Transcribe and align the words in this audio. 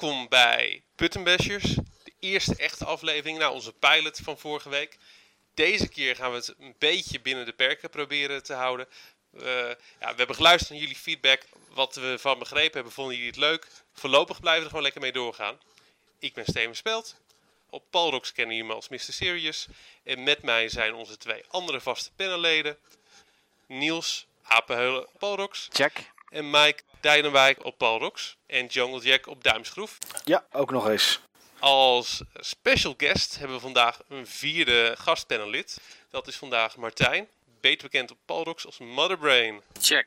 Welkom 0.00 0.28
bij 0.28 0.82
Puttenbashers, 0.94 1.74
de 2.04 2.12
eerste 2.20 2.56
echte 2.56 2.84
aflevering 2.84 3.38
na 3.38 3.50
onze 3.50 3.72
pilot 3.72 4.20
van 4.22 4.38
vorige 4.38 4.68
week. 4.68 4.98
Deze 5.54 5.88
keer 5.88 6.16
gaan 6.16 6.30
we 6.30 6.36
het 6.36 6.54
een 6.58 6.74
beetje 6.78 7.20
binnen 7.20 7.44
de 7.44 7.52
perken 7.52 7.90
proberen 7.90 8.42
te 8.42 8.52
houden. 8.52 8.88
Ja, 9.30 9.76
we 9.98 10.14
hebben 10.16 10.36
geluisterd 10.36 10.70
naar 10.70 10.80
jullie 10.80 10.96
feedback. 10.96 11.42
Wat 11.68 11.94
we 11.94 12.16
van 12.18 12.38
begrepen 12.38 12.74
hebben, 12.74 12.92
vonden 12.92 13.14
jullie 13.14 13.30
het 13.30 13.40
leuk? 13.40 13.66
Voorlopig 13.92 14.40
blijven 14.40 14.58
we 14.58 14.64
er 14.64 14.68
gewoon 14.68 14.84
lekker 14.84 15.00
mee 15.00 15.12
doorgaan. 15.12 15.58
Ik 16.18 16.34
ben 16.34 16.44
Steven 16.44 16.76
Speld. 16.76 17.16
Op 17.70 17.84
Palrox 17.90 18.32
kennen 18.32 18.56
jullie 18.56 18.70
me 18.70 18.76
als 18.76 18.88
Mr. 18.88 19.12
Serious. 19.12 19.66
En 20.04 20.22
met 20.22 20.42
mij 20.42 20.68
zijn 20.68 20.94
onze 20.94 21.16
twee 21.16 21.44
andere 21.48 21.80
vaste 21.80 22.10
panelleden. 22.16 22.78
Niels, 23.66 24.26
Apenheulen, 24.42 25.06
Palrox. 25.18 25.68
Check. 25.72 26.14
En 26.28 26.50
Mike 26.50 26.82
Dijnenwijk 27.00 27.64
op 27.64 27.78
Palrox. 27.78 28.36
En 28.46 28.66
Jungle 28.66 29.00
Jack 29.00 29.26
op 29.26 29.44
Duimschroef. 29.44 29.98
Ja, 30.24 30.46
ook 30.52 30.70
nog 30.70 30.88
eens. 30.88 31.20
Als 31.58 32.22
special 32.34 32.94
guest 32.96 33.38
hebben 33.38 33.56
we 33.56 33.62
vandaag 33.62 34.00
een 34.08 34.26
vierde 34.26 34.94
gastpanelid. 34.98 35.80
Dat 36.10 36.26
is 36.26 36.36
vandaag 36.36 36.76
Martijn, 36.76 37.28
beter 37.60 37.88
bekend 37.90 38.10
op 38.10 38.18
Palrox 38.24 38.66
als 38.66 38.78
Motherbrain. 38.78 39.60
Check. 39.80 40.06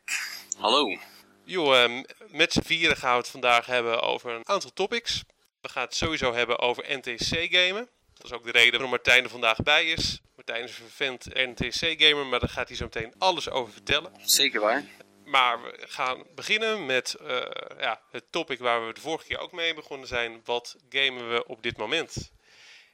Hallo. 0.57 0.97
Jo, 1.43 1.73
uh, 1.73 2.03
met 2.27 2.53
z'n 2.53 2.61
vieren 2.61 2.97
gaan 2.97 3.11
we 3.11 3.17
het 3.17 3.29
vandaag 3.29 3.65
hebben 3.65 4.01
over 4.01 4.31
een 4.31 4.47
aantal 4.47 4.73
topics. 4.73 5.23
We 5.61 5.69
gaan 5.69 5.83
het 5.83 5.95
sowieso 5.95 6.33
hebben 6.33 6.59
over 6.59 6.97
NTC-gamen. 6.97 7.89
Dat 8.13 8.25
is 8.25 8.31
ook 8.31 8.43
de 8.43 8.51
reden 8.51 8.71
waarom 8.71 8.89
Martijn 8.89 9.23
er 9.23 9.29
vandaag 9.29 9.57
bij 9.57 9.85
is. 9.85 10.21
Martijn 10.35 10.63
is 10.63 10.69
een 10.69 10.85
vervent 10.85 11.25
NTC-gamer, 11.33 12.25
maar 12.25 12.39
daar 12.39 12.49
gaat 12.49 12.67
hij 12.67 12.77
zo 12.77 12.83
meteen 12.83 13.13
alles 13.17 13.49
over 13.49 13.73
vertellen. 13.73 14.11
Zeker 14.21 14.61
waar. 14.61 14.83
Maar 15.29 15.61
we 15.61 15.85
gaan 15.87 16.23
beginnen 16.35 16.85
met 16.85 17.17
uh, 17.21 17.41
ja, 17.79 18.01
het 18.11 18.31
topic 18.31 18.59
waar 18.59 18.87
we 18.87 18.93
de 18.93 19.01
vorige 19.01 19.25
keer 19.25 19.37
ook 19.37 19.51
mee 19.51 19.73
begonnen 19.73 20.07
zijn. 20.07 20.41
Wat 20.45 20.75
gamen 20.89 21.29
we 21.29 21.45
op 21.47 21.63
dit 21.63 21.77
moment? 21.77 22.31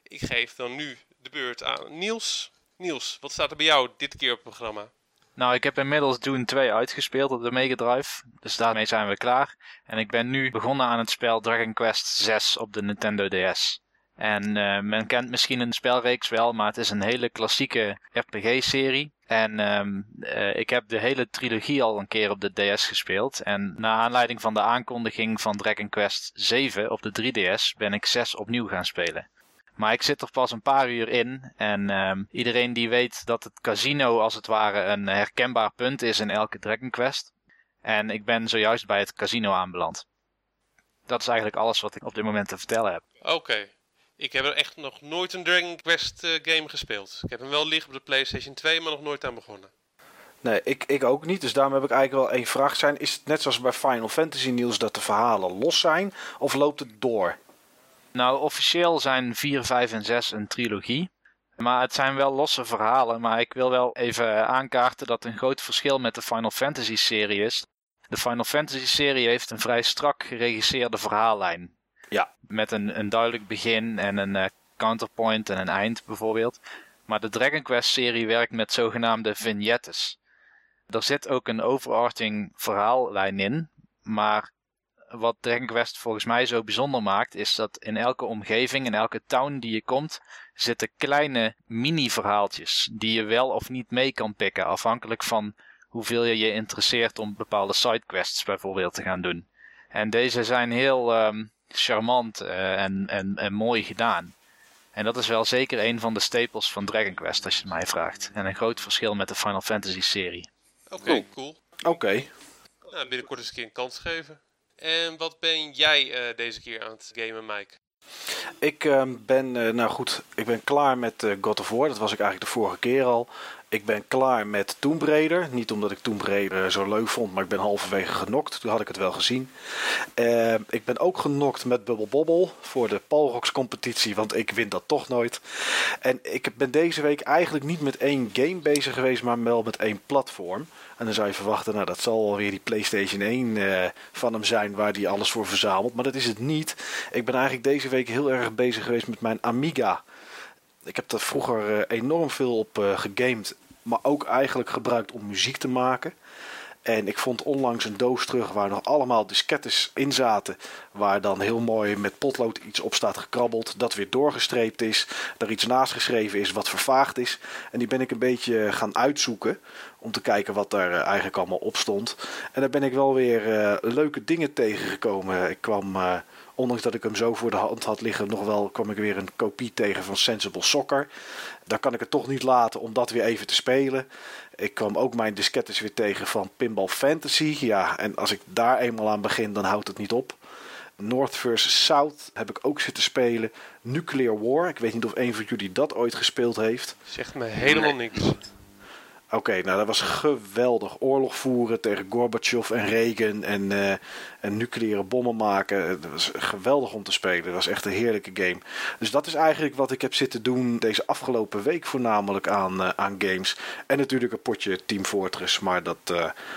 Ik 0.02 0.20
geef 0.20 0.54
dan 0.54 0.76
nu 0.76 0.98
de 1.22 1.30
beurt 1.30 1.62
aan 1.62 1.98
Niels. 1.98 2.52
Niels, 2.76 3.18
wat 3.20 3.32
staat 3.32 3.50
er 3.50 3.56
bij 3.56 3.66
jou 3.66 3.90
dit 3.96 4.16
keer 4.16 4.30
op 4.30 4.44
het 4.44 4.54
programma? 4.54 4.90
Nou, 5.34 5.54
ik 5.54 5.64
heb 5.64 5.78
inmiddels 5.78 6.18
Dune 6.18 6.44
2 6.44 6.72
uitgespeeld 6.72 7.30
op 7.30 7.42
de 7.42 7.52
Mega 7.52 7.74
Drive. 7.74 8.22
Dus 8.40 8.56
daarmee 8.56 8.86
zijn 8.86 9.08
we 9.08 9.16
klaar. 9.16 9.80
En 9.84 9.98
ik 9.98 10.10
ben 10.10 10.30
nu 10.30 10.50
begonnen 10.50 10.86
aan 10.86 10.98
het 10.98 11.10
spel 11.10 11.40
Dragon 11.40 11.72
Quest 11.72 12.06
6 12.06 12.56
op 12.56 12.72
de 12.72 12.82
Nintendo 12.82 13.28
DS. 13.28 13.80
En 14.14 14.56
uh, 14.56 14.80
men 14.80 15.06
kent 15.06 15.30
misschien 15.30 15.60
een 15.60 15.72
spelreeks 15.72 16.28
wel, 16.28 16.52
maar 16.52 16.66
het 16.66 16.76
is 16.76 16.90
een 16.90 17.02
hele 17.02 17.30
klassieke 17.30 17.98
RPG-serie. 18.12 19.14
En 19.26 19.58
um, 19.60 20.06
ik 20.54 20.70
heb 20.70 20.88
de 20.88 20.98
hele 20.98 21.28
trilogie 21.28 21.82
al 21.82 21.98
een 21.98 22.08
keer 22.08 22.30
op 22.30 22.40
de 22.40 22.52
DS 22.52 22.86
gespeeld. 22.86 23.40
En 23.40 23.74
na 23.76 23.94
aanleiding 23.94 24.40
van 24.40 24.54
de 24.54 24.60
aankondiging 24.60 25.40
van 25.40 25.56
Dragon 25.56 25.88
Quest 25.88 26.30
7 26.34 26.90
op 26.90 27.02
de 27.02 27.10
3DS 27.22 27.76
ben 27.76 27.92
ik 27.92 28.06
6 28.06 28.34
opnieuw 28.34 28.68
gaan 28.68 28.84
spelen. 28.84 29.28
Maar 29.74 29.92
ik 29.92 30.02
zit 30.02 30.22
er 30.22 30.30
pas 30.30 30.50
een 30.50 30.62
paar 30.62 30.90
uur 30.90 31.08
in. 31.08 31.52
En 31.56 31.90
um, 31.90 32.28
iedereen 32.30 32.72
die 32.72 32.88
weet 32.88 33.26
dat 33.26 33.44
het 33.44 33.60
casino 33.60 34.20
als 34.20 34.34
het 34.34 34.46
ware 34.46 34.82
een 34.82 35.06
herkenbaar 35.06 35.72
punt 35.74 36.02
is 36.02 36.20
in 36.20 36.30
elke 36.30 36.58
Dragon 36.58 36.90
Quest. 36.90 37.32
En 37.80 38.10
ik 38.10 38.24
ben 38.24 38.48
zojuist 38.48 38.86
bij 38.86 38.98
het 38.98 39.12
casino 39.12 39.52
aanbeland. 39.52 40.06
Dat 41.06 41.20
is 41.20 41.28
eigenlijk 41.28 41.56
alles 41.56 41.80
wat 41.80 41.94
ik 41.96 42.04
op 42.04 42.14
dit 42.14 42.24
moment 42.24 42.48
te 42.48 42.58
vertellen 42.58 42.92
heb. 42.92 43.02
Oké. 43.20 43.32
Okay. 43.32 43.75
Ik 44.16 44.32
heb 44.32 44.44
er 44.44 44.52
echt 44.52 44.76
nog 44.76 45.00
nooit 45.00 45.32
een 45.32 45.44
Dragon 45.44 45.76
Quest 45.76 46.24
uh, 46.24 46.30
game 46.42 46.68
gespeeld. 46.68 47.20
Ik 47.22 47.30
heb 47.30 47.40
hem 47.40 47.48
wel 47.48 47.66
liggen 47.66 47.88
op 47.88 47.98
de 47.98 48.04
PlayStation 48.04 48.54
2, 48.54 48.80
maar 48.80 48.92
nog 48.92 49.02
nooit 49.02 49.24
aan 49.24 49.34
begonnen. 49.34 49.70
Nee, 50.40 50.60
ik, 50.64 50.84
ik 50.84 51.04
ook 51.04 51.26
niet. 51.26 51.40
Dus 51.40 51.52
daarom 51.52 51.72
heb 51.72 51.84
ik 51.84 51.90
eigenlijk 51.90 52.28
wel 52.28 52.38
één 52.38 52.46
vraag. 52.46 52.76
Zijn, 52.76 52.98
is 52.98 53.12
het 53.12 53.26
net 53.26 53.42
zoals 53.42 53.60
bij 53.60 53.72
Final 53.72 54.08
Fantasy 54.08 54.50
Nieuws 54.50 54.78
dat 54.78 54.94
de 54.94 55.00
verhalen 55.00 55.58
los 55.58 55.80
zijn? 55.80 56.12
Of 56.38 56.54
loopt 56.54 56.80
het 56.80 57.00
door? 57.00 57.38
Nou, 58.12 58.40
officieel 58.40 59.00
zijn 59.00 59.34
4, 59.34 59.64
5 59.64 59.92
en 59.92 60.04
6 60.04 60.32
een 60.32 60.46
trilogie. 60.46 61.10
Maar 61.56 61.80
het 61.80 61.94
zijn 61.94 62.14
wel 62.14 62.32
losse 62.32 62.64
verhalen. 62.64 63.20
Maar 63.20 63.40
ik 63.40 63.52
wil 63.52 63.70
wel 63.70 63.96
even 63.96 64.46
aankaarten 64.48 65.06
dat 65.06 65.24
een 65.24 65.38
groot 65.38 65.60
verschil 65.60 65.98
met 65.98 66.14
de 66.14 66.22
Final 66.22 66.50
Fantasy 66.50 66.96
serie 66.96 67.42
is. 67.42 67.66
De 68.08 68.16
Final 68.16 68.44
Fantasy 68.44 68.86
serie 68.86 69.28
heeft 69.28 69.50
een 69.50 69.60
vrij 69.60 69.82
strak 69.82 70.24
geregisseerde 70.24 70.98
verhaallijn. 70.98 71.76
Ja. 72.08 72.32
Met 72.40 72.70
een, 72.70 72.98
een 72.98 73.08
duidelijk 73.08 73.46
begin 73.46 73.98
en 73.98 74.16
een 74.16 74.34
uh, 74.34 74.44
counterpoint 74.76 75.50
en 75.50 75.58
een 75.58 75.68
eind 75.68 76.04
bijvoorbeeld. 76.06 76.60
Maar 77.04 77.20
de 77.20 77.28
Dragon 77.28 77.62
Quest 77.62 77.90
serie 77.90 78.26
werkt 78.26 78.52
met 78.52 78.72
zogenaamde 78.72 79.34
vignettes. 79.34 80.18
Er 80.88 81.02
zit 81.02 81.28
ook 81.28 81.48
een 81.48 81.62
overarching 81.62 82.52
verhaallijn 82.54 83.40
in. 83.40 83.70
Maar 84.02 84.50
wat 85.08 85.36
Dragon 85.40 85.66
Quest 85.66 85.98
volgens 85.98 86.24
mij 86.24 86.46
zo 86.46 86.62
bijzonder 86.62 87.02
maakt, 87.02 87.34
is 87.34 87.54
dat 87.54 87.76
in 87.76 87.96
elke 87.96 88.24
omgeving, 88.24 88.86
in 88.86 88.94
elke 88.94 89.22
town 89.26 89.58
die 89.58 89.72
je 89.72 89.82
komt, 89.82 90.20
zitten 90.54 90.90
kleine 90.96 91.54
mini-verhaaltjes. 91.66 92.88
Die 92.92 93.12
je 93.12 93.22
wel 93.22 93.50
of 93.50 93.68
niet 93.68 93.90
mee 93.90 94.12
kan 94.12 94.34
pikken, 94.34 94.66
afhankelijk 94.66 95.22
van 95.22 95.54
hoeveel 95.88 96.24
je 96.24 96.38
je 96.38 96.52
interesseert 96.52 97.18
om 97.18 97.34
bepaalde 97.36 97.72
sidequests 97.72 98.44
bijvoorbeeld 98.44 98.94
te 98.94 99.02
gaan 99.02 99.20
doen. 99.20 99.48
En 99.88 100.10
deze 100.10 100.44
zijn 100.44 100.70
heel 100.70 101.26
um, 101.26 101.50
charmant 101.68 102.42
uh, 102.42 102.82
en, 102.82 103.04
en, 103.06 103.36
en 103.36 103.52
mooi 103.52 103.82
gedaan. 103.82 104.34
En 104.90 105.04
dat 105.04 105.16
is 105.16 105.26
wel 105.26 105.44
zeker 105.44 105.84
een 105.84 106.00
van 106.00 106.14
de 106.14 106.20
staples 106.20 106.72
van 106.72 106.84
Dragon 106.84 107.14
Quest, 107.14 107.44
als 107.44 107.54
je 107.54 107.60
het 107.62 107.72
mij 107.72 107.86
vraagt. 107.86 108.30
En 108.34 108.46
een 108.46 108.54
groot 108.54 108.80
verschil 108.80 109.14
met 109.14 109.28
de 109.28 109.34
Final 109.34 109.60
Fantasy 109.60 110.00
serie. 110.00 110.50
Oké, 110.88 111.02
okay, 111.02 111.26
cool. 111.34 111.56
Oké. 111.78 111.88
Okay. 111.88 112.30
Nou, 112.90 113.08
binnenkort 113.08 113.38
eens 113.38 113.48
een 113.48 113.54
keer 113.54 113.64
een 113.64 113.72
kans 113.72 113.98
geven. 113.98 114.40
En 114.76 115.16
wat 115.16 115.40
ben 115.40 115.72
jij 115.72 116.28
uh, 116.28 116.36
deze 116.36 116.60
keer 116.60 116.84
aan 116.84 116.90
het 116.90 117.10
gamen, 117.14 117.46
Mike? 117.46 117.74
Ik 118.58 118.84
uh, 118.84 119.02
ben, 119.06 119.54
uh, 119.54 119.72
nou 119.72 119.90
goed, 119.90 120.22
ik 120.34 120.44
ben 120.44 120.64
klaar 120.64 120.98
met 120.98 121.22
uh, 121.22 121.36
God 121.40 121.60
of 121.60 121.68
War. 121.68 121.88
Dat 121.88 121.98
was 121.98 122.12
ik 122.12 122.20
eigenlijk 122.20 122.52
de 122.52 122.58
vorige 122.58 122.78
keer 122.78 123.04
al. 123.04 123.28
Ik 123.68 123.84
ben 123.84 124.04
klaar 124.08 124.46
met 124.46 124.76
Tomb. 124.78 125.04
Niet 125.50 125.70
omdat 125.70 125.90
ik 125.90 125.98
Tomb 125.98 126.22
Raider 126.22 126.72
zo 126.72 126.88
leuk 126.88 127.08
vond, 127.08 127.34
maar 127.34 127.42
ik 127.42 127.48
ben 127.48 127.58
halverwege 127.58 128.12
genokt. 128.12 128.60
Toen 128.60 128.70
had 128.70 128.80
ik 128.80 128.88
het 128.88 128.96
wel 128.96 129.12
gezien. 129.12 129.50
Uh, 130.14 130.54
ik 130.54 130.84
ben 130.84 130.98
ook 130.98 131.18
genokt 131.18 131.64
met 131.64 131.84
Bubble 131.84 132.06
Bobble 132.06 132.48
voor 132.60 132.88
de 132.88 133.00
Palrox 133.08 133.52
competitie, 133.52 134.14
want 134.14 134.36
ik 134.36 134.50
win 134.50 134.68
dat 134.68 134.82
toch 134.86 135.08
nooit. 135.08 135.40
En 136.00 136.18
ik 136.22 136.56
ben 136.56 136.70
deze 136.70 137.02
week 137.02 137.20
eigenlijk 137.20 137.64
niet 137.64 137.80
met 137.80 137.96
één 137.96 138.30
game 138.32 138.54
bezig 138.54 138.94
geweest, 138.94 139.22
maar 139.22 139.42
wel 139.42 139.62
met 139.62 139.76
één 139.76 140.00
platform. 140.06 140.66
En 140.96 141.04
dan 141.04 141.14
zou 141.14 141.26
je 141.26 141.34
verwachten, 141.34 141.74
nou 141.74 141.86
dat 141.86 142.00
zal 142.00 142.30
alweer 142.30 142.50
die 142.50 142.60
PlayStation 142.64 143.20
1 143.20 143.46
uh, 143.56 143.84
van 144.12 144.32
hem 144.32 144.44
zijn 144.44 144.74
waar 144.74 144.92
hij 144.92 145.08
alles 145.08 145.30
voor 145.30 145.46
verzamelt. 145.46 145.94
Maar 145.94 146.04
dat 146.04 146.14
is 146.14 146.26
het 146.26 146.38
niet. 146.38 146.76
Ik 147.12 147.24
ben 147.24 147.34
eigenlijk 147.34 147.64
deze 147.64 147.88
week 147.88 148.08
heel 148.08 148.32
erg 148.32 148.54
bezig 148.54 148.84
geweest 148.84 149.08
met 149.08 149.20
mijn 149.20 149.38
Amiga. 149.40 150.02
Ik 150.86 150.96
heb 150.96 151.12
er 151.12 151.20
vroeger 151.20 151.70
uh, 151.70 151.82
enorm 151.88 152.30
veel 152.30 152.58
op 152.58 152.78
uh, 152.78 152.98
gegamed, 152.98 153.56
maar 153.82 153.98
ook 154.02 154.24
eigenlijk 154.24 154.70
gebruikt 154.70 155.12
om 155.12 155.26
muziek 155.26 155.56
te 155.56 155.68
maken. 155.68 156.12
En 156.82 157.08
ik 157.08 157.18
vond 157.18 157.42
onlangs 157.42 157.84
een 157.84 157.96
doos 157.96 158.26
terug 158.26 158.52
waar 158.52 158.68
nog 158.68 158.84
allemaal 158.84 159.26
diskettes 159.26 159.90
in 159.94 160.12
zaten. 160.12 160.56
Waar 160.90 161.20
dan 161.20 161.40
heel 161.40 161.60
mooi 161.60 161.96
met 161.96 162.18
potlood 162.18 162.58
iets 162.58 162.80
op 162.80 162.94
staat 162.94 163.18
gekrabbeld. 163.18 163.78
Dat 163.78 163.94
weer 163.94 164.10
doorgestreept 164.10 164.82
is. 164.82 165.06
Er 165.38 165.50
iets 165.50 165.66
naast 165.66 165.92
geschreven 165.92 166.40
is 166.40 166.52
wat 166.52 166.68
vervaagd 166.68 167.18
is. 167.18 167.38
En 167.72 167.78
die 167.78 167.88
ben 167.88 168.00
ik 168.00 168.10
een 168.10 168.18
beetje 168.18 168.72
gaan 168.72 168.96
uitzoeken. 168.96 169.58
Om 169.98 170.10
te 170.10 170.20
kijken 170.20 170.54
wat 170.54 170.70
daar 170.70 170.92
eigenlijk 170.92 171.36
allemaal 171.36 171.58
op 171.58 171.76
stond. 171.76 172.16
En 172.52 172.60
daar 172.60 172.70
ben 172.70 172.82
ik 172.82 172.92
wel 172.92 173.14
weer 173.14 173.78
leuke 173.82 174.24
dingen 174.24 174.52
tegengekomen. 174.52 175.50
Ik 175.50 175.60
kwam, 175.60 175.96
ondanks 176.56 176.82
dat 176.82 176.94
ik 176.94 177.02
hem 177.02 177.14
zo 177.14 177.34
voor 177.34 177.50
de 177.50 177.56
hand 177.56 177.84
had 177.84 178.00
liggen, 178.00 178.28
nog 178.28 178.44
wel 178.44 178.68
kwam 178.68 178.90
ik 178.90 178.96
weer 178.96 179.16
een 179.16 179.28
kopie 179.36 179.74
tegen 179.74 180.04
van 180.04 180.16
Sensible 180.16 180.62
Soccer. 180.62 181.08
Dan 181.64 181.80
kan 181.80 181.94
ik 181.94 182.00
het 182.00 182.10
toch 182.10 182.26
niet 182.26 182.42
laten 182.42 182.80
om 182.80 182.92
dat 182.92 183.10
weer 183.10 183.22
even 183.22 183.46
te 183.46 183.54
spelen. 183.54 184.08
Ik 184.54 184.74
kwam 184.74 184.96
ook 184.96 185.14
mijn 185.14 185.34
diskettes 185.34 185.80
weer 185.80 185.94
tegen 185.94 186.26
van 186.26 186.50
Pinball 186.56 186.88
Fantasy. 186.88 187.56
Ja, 187.60 187.98
en 187.98 188.14
als 188.14 188.32
ik 188.32 188.40
daar 188.44 188.78
eenmaal 188.78 189.08
aan 189.08 189.20
begin, 189.20 189.52
dan 189.52 189.64
houdt 189.64 189.88
het 189.88 189.98
niet 189.98 190.12
op. 190.12 190.34
North 190.96 191.36
vs. 191.36 191.84
South 191.84 192.30
heb 192.34 192.50
ik 192.50 192.58
ook 192.62 192.80
zitten 192.80 193.02
spelen. 193.02 193.52
Nuclear 193.82 194.40
War. 194.40 194.68
Ik 194.68 194.78
weet 194.78 194.94
niet 194.94 195.04
of 195.04 195.16
een 195.16 195.34
van 195.34 195.44
jullie 195.44 195.72
dat 195.72 195.94
ooit 195.94 196.14
gespeeld 196.14 196.56
heeft. 196.56 196.96
Zegt 197.04 197.34
me 197.34 197.44
helemaal 197.44 197.94
niks. 197.94 198.20
Oké, 199.30 199.60
nou 199.62 199.76
dat 199.76 199.86
was 199.86 200.00
geweldig. 200.00 200.96
Oorlog 200.98 201.36
voeren 201.36 201.80
tegen 201.80 202.06
Gorbachev 202.10 202.70
en 202.70 202.86
Reagan 202.86 203.42
en, 203.42 203.70
uh, 203.70 203.92
en 204.40 204.56
nucleaire 204.56 205.02
bommen 205.02 205.36
maken. 205.36 206.00
Dat 206.00 206.10
was 206.10 206.30
geweldig 206.34 206.92
om 206.92 207.02
te 207.02 207.12
spelen. 207.12 207.44
Dat 207.44 207.54
was 207.54 207.66
echt 207.66 207.84
een 207.84 207.92
heerlijke 207.92 208.30
game. 208.34 208.58
Dus 208.98 209.10
dat 209.10 209.26
is 209.26 209.34
eigenlijk 209.34 209.74
wat 209.74 209.90
ik 209.90 210.00
heb 210.00 210.14
zitten 210.14 210.42
doen 210.42 210.78
deze 210.78 211.06
afgelopen 211.06 211.62
week 211.62 211.86
voornamelijk 211.86 212.48
aan, 212.48 212.80
uh, 212.80 212.88
aan 212.88 213.14
games. 213.18 213.56
En 213.86 213.98
natuurlijk 213.98 214.32
een 214.32 214.42
potje 214.42 214.84
Team 214.84 215.04
Fortress, 215.04 215.58
maar 215.60 215.82
dat, 215.82 216.14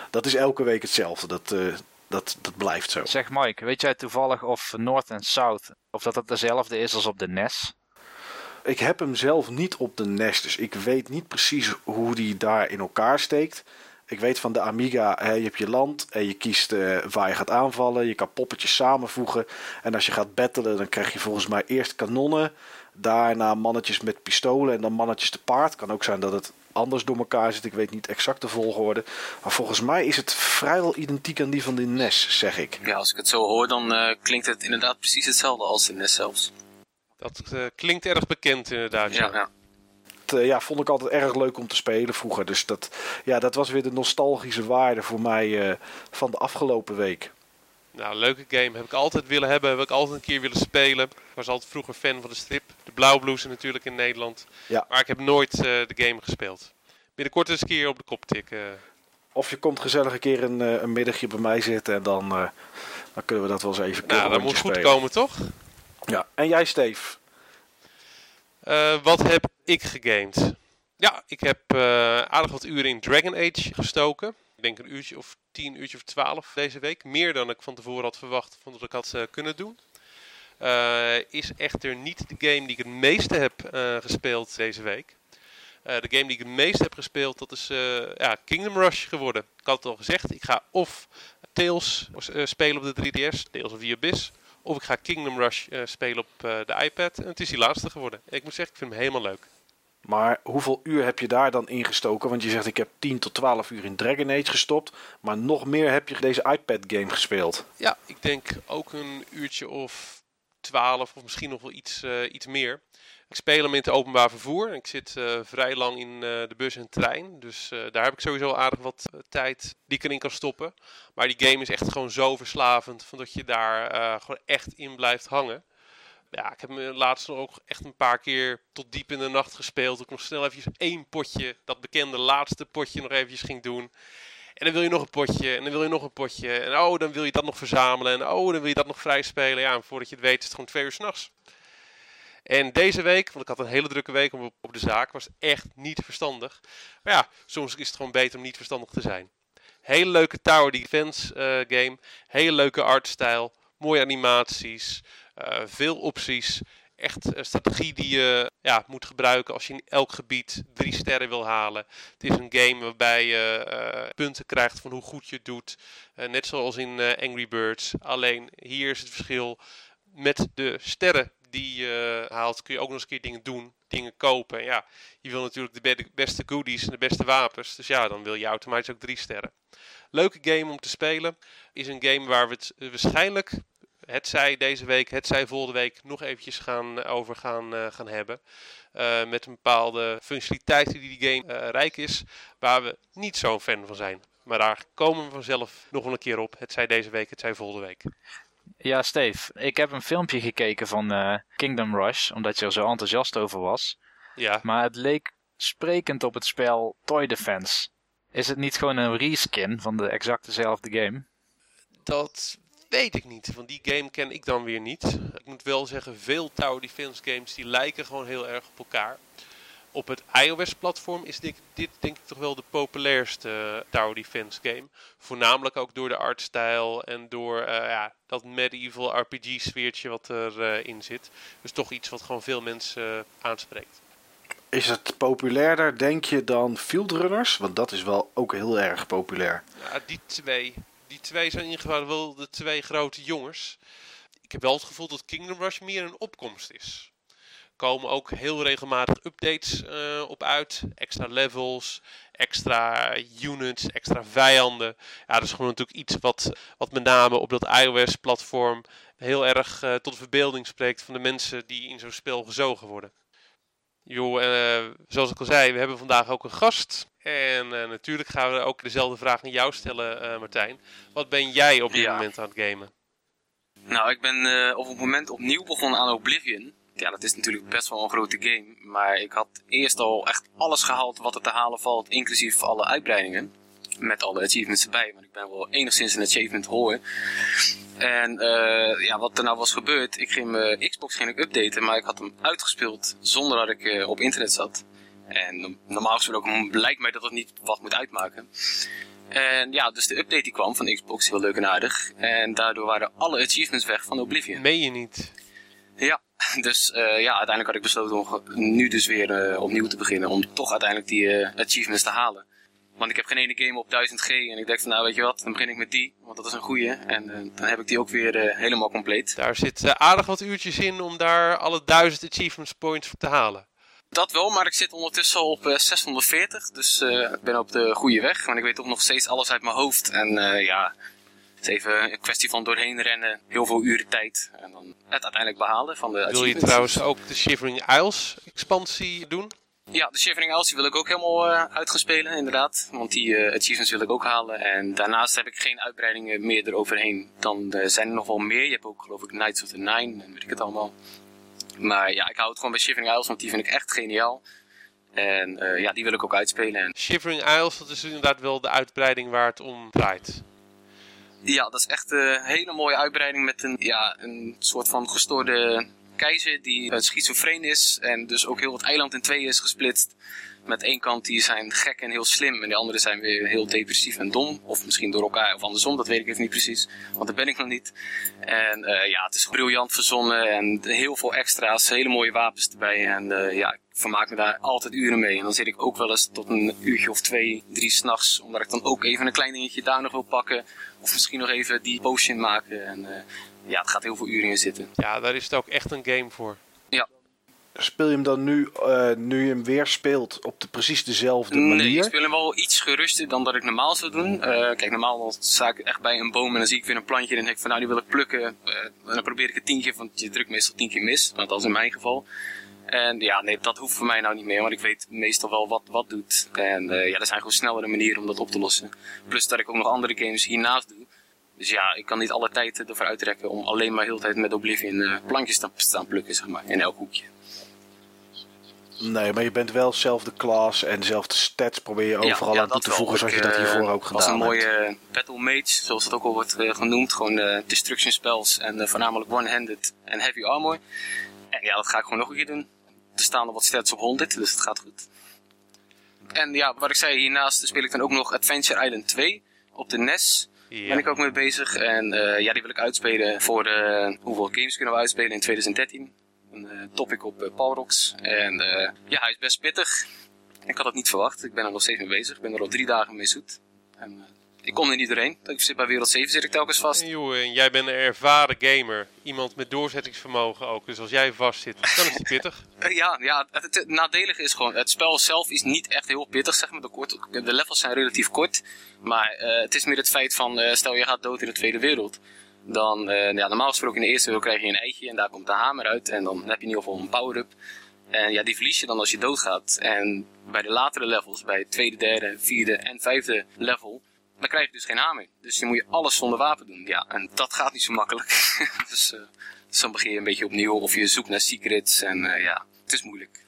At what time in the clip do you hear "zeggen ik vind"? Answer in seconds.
98.53-98.91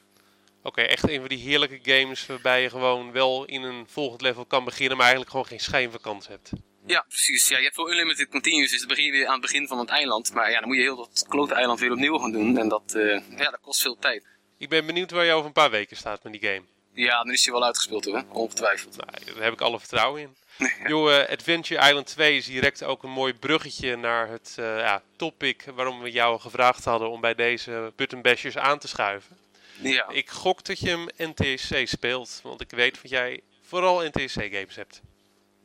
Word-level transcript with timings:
Oké, 0.64 0.82
echt 0.82 1.10
een 1.10 1.20
van 1.20 1.30
die 1.30 1.38
heerlijke 1.38 1.80
games 1.82 2.26
waarbij 2.26 2.62
je 2.62 2.70
gewoon 2.70 3.12
wel 3.12 3.46
in 3.46 3.64
een 3.64 3.88
volgend 3.88 4.22
level 4.22 4.46
kan 4.46 4.64
beginnen, 4.64 4.98
maar 4.98 5.06
eigenlijk 5.06 5.32
gewoon 5.32 5.48
geen 5.48 5.60
schijn 5.60 5.92
van 5.92 6.02
kans 6.02 6.28
hebt. 6.28 6.52
Ja, 6.86 7.06
precies. 7.08 7.48
Ja, 7.48 7.58
je 7.58 7.64
hebt 7.64 7.76
wel 7.76 7.92
unlimited 7.92 8.30
continues, 8.30 8.70
dus 8.70 8.80
dan 8.80 8.88
begin 8.88 9.06
je 9.06 9.12
weer 9.12 9.26
aan 9.26 9.32
het 9.32 9.42
begin 9.42 9.68
van 9.68 9.80
het 9.80 9.90
eiland. 9.90 10.34
Maar 10.34 10.52
ja, 10.52 10.60
dan 10.60 10.68
moet 10.68 10.78
je 10.78 10.84
heel 10.84 10.96
dat 10.96 11.26
klote 11.28 11.54
eiland 11.54 11.80
weer 11.80 11.92
opnieuw 11.92 12.18
gaan 12.18 12.32
doen. 12.32 12.58
En 12.58 12.68
dat, 12.68 12.94
eh, 12.96 13.22
ja, 13.38 13.50
dat 13.50 13.60
kost 13.62 13.82
veel 13.82 13.98
tijd. 14.00 14.26
Ik 14.58 14.70
ben 14.70 14.86
benieuwd 14.86 15.12
waar 15.12 15.26
je 15.26 15.32
over 15.32 15.46
een 15.46 15.52
paar 15.52 15.70
weken 15.72 15.98
staat 15.98 16.24
met 16.24 16.32
die 16.32 16.42
game. 16.42 16.62
Ja, 16.94 17.24
dan 17.24 17.32
is 17.34 17.44
hij 17.44 17.54
wel 17.54 17.64
uitgespeeld 17.64 18.06
hoor, 18.06 18.24
ongetwijfeld. 18.30 18.98
Nou, 18.98 19.34
daar 19.36 19.44
heb 19.44 19.54
ik 19.54 19.62
alle 19.62 19.80
vertrouwen 19.80 20.22
in. 20.22 20.36
Joh, 20.88 21.20
eh, 21.20 21.30
Adventure 21.30 21.88
Island 21.88 22.08
2 22.08 22.38
is 22.38 22.46
direct 22.46 22.84
ook 22.84 23.04
een 23.04 23.10
mooi 23.10 23.34
bruggetje 23.34 23.96
naar 23.96 24.30
het 24.30 24.56
eh, 24.60 24.78
ja, 24.78 25.02
topic 25.16 25.66
waarom 25.76 26.02
we 26.02 26.12
jou 26.12 26.40
gevraagd 26.40 26.86
hadden 26.86 27.10
om 27.10 27.22
bij 27.22 27.36
deze 27.36 27.94
button 27.96 28.22
bashers 28.22 28.58
aan 28.58 28.80
te 28.80 28.88
schuiven. 28.88 29.38
Ja, 29.82 30.10
Ik 30.10 30.30
gok 30.30 30.64
dat 30.66 30.80
je 30.80 30.90
hem 30.90 31.08
NTSC 31.18 31.88
speelt, 31.88 32.40
want 32.44 32.62
ik 32.62 32.70
weet 32.70 33.02
dat 33.02 33.12
jij 33.12 33.42
vooral 33.62 34.10
NTSC 34.12 34.42
games 34.52 34.76
hebt. 34.76 35.02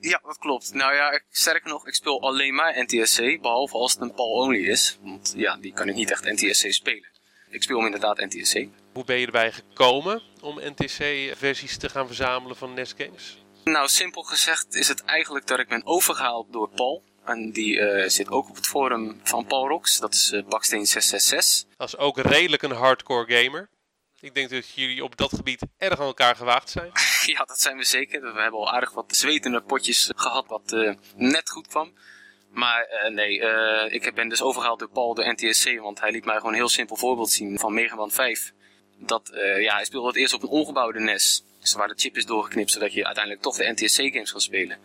Ja, 0.01 0.21
dat 0.25 0.39
klopt. 0.39 0.75
Nou 0.75 0.95
ja, 0.95 1.11
ik, 1.11 1.25
sterker 1.31 1.71
nog, 1.71 1.87
ik 1.87 1.95
speel 1.95 2.23
alleen 2.23 2.55
maar 2.55 2.85
NTSC, 2.85 3.41
behalve 3.41 3.77
als 3.77 3.93
het 3.93 4.03
een 4.03 4.15
PAL-only 4.15 4.69
is. 4.69 4.99
Want 5.03 5.35
ja, 5.37 5.57
die 5.57 5.73
kan 5.73 5.89
ik 5.89 5.95
niet 5.95 6.11
echt 6.11 6.25
NTSC 6.25 6.73
spelen. 6.73 7.09
Ik 7.51 7.63
speel 7.63 7.77
hem 7.77 7.87
inderdaad 7.87 8.19
NTSC. 8.19 8.67
Hoe 8.93 9.05
ben 9.05 9.19
je 9.19 9.27
erbij 9.27 9.53
gekomen 9.53 10.23
om 10.41 10.61
NTSC-versies 10.63 11.77
te 11.77 11.89
gaan 11.89 12.07
verzamelen 12.07 12.57
van 12.57 12.75
NES 12.75 12.95
games? 12.97 13.45
Nou, 13.65 13.89
simpel 13.89 14.23
gezegd 14.23 14.75
is 14.75 14.89
het 14.89 15.05
eigenlijk 15.05 15.47
dat 15.47 15.59
ik 15.59 15.69
ben 15.69 15.87
overgehaald 15.87 16.53
door 16.53 16.69
Paul. 16.69 17.03
En 17.25 17.53
die 17.53 17.81
eh, 17.81 18.09
zit 18.09 18.29
ook 18.29 18.49
op 18.49 18.57
het 18.57 18.67
forum 18.67 19.21
van 19.23 19.47
Paul 19.47 19.69
Rocks. 19.69 19.99
Dat 19.99 20.15
is 20.15 20.33
eh, 20.33 20.43
Baksteen 20.49 20.87
666. 20.87 21.77
Dat 21.77 21.89
is 21.89 21.97
ook 21.97 22.19
redelijk 22.19 22.63
een 22.63 22.71
hardcore 22.71 23.37
gamer. 23.37 23.69
Ik 24.27 24.35
denk 24.35 24.51
dat 24.51 24.69
jullie 24.75 25.05
op 25.05 25.17
dat 25.17 25.35
gebied 25.35 25.63
erg 25.79 26.01
aan 26.01 26.07
elkaar 26.07 26.37
gewaagd 26.37 26.71
zijn. 26.71 26.91
Ja, 27.27 27.45
dat 27.45 27.61
zijn 27.61 27.77
we 27.77 27.85
zeker. 27.85 28.21
We 28.21 28.41
hebben 28.41 28.61
al 28.61 28.73
aardig 28.73 28.93
wat 28.93 29.17
zwetende 29.17 29.63
potjes 29.63 30.13
gehad 30.17 30.47
wat 30.47 30.73
eh, 30.73 30.95
net 31.17 31.51
goed 31.51 31.67
kwam. 31.67 31.95
Maar 32.51 32.83
eh, 32.83 33.11
nee, 33.11 33.41
eh, 33.41 33.95
ik 33.95 34.15
ben 34.15 34.29
dus 34.29 34.43
overgehaald 34.43 34.79
door 34.79 34.89
Paul, 34.89 35.15
de 35.15 35.33
NTSC, 35.33 35.79
want 35.79 36.01
hij 36.01 36.11
liet 36.11 36.25
mij 36.25 36.37
gewoon 36.37 36.51
een 36.53 36.59
heel 36.59 36.69
simpel 36.69 36.97
voorbeeld 36.97 37.31
zien 37.31 37.59
van 37.59 37.75
Mega 37.75 37.95
Man 37.95 38.11
5. 38.11 38.53
Dat, 38.99 39.31
ja, 39.59 39.75
hij 39.75 39.85
speelde 39.85 40.07
het 40.07 40.17
eerst 40.17 40.35
op 40.35 40.43
een 40.43 40.49
ongebouwde 40.49 41.01
NES. 41.01 41.45
Dus 41.61 41.73
waar 41.73 41.89
de 41.89 41.95
chip 41.97 42.17
is 42.17 42.27
doorgeknipt, 42.27 42.71
zodat 42.71 42.93
je 42.93 43.05
uiteindelijk 43.05 43.43
toch 43.43 43.57
de 43.57 43.73
NTSC-games 43.73 44.31
kan 44.31 44.41
spelen. 44.41 44.79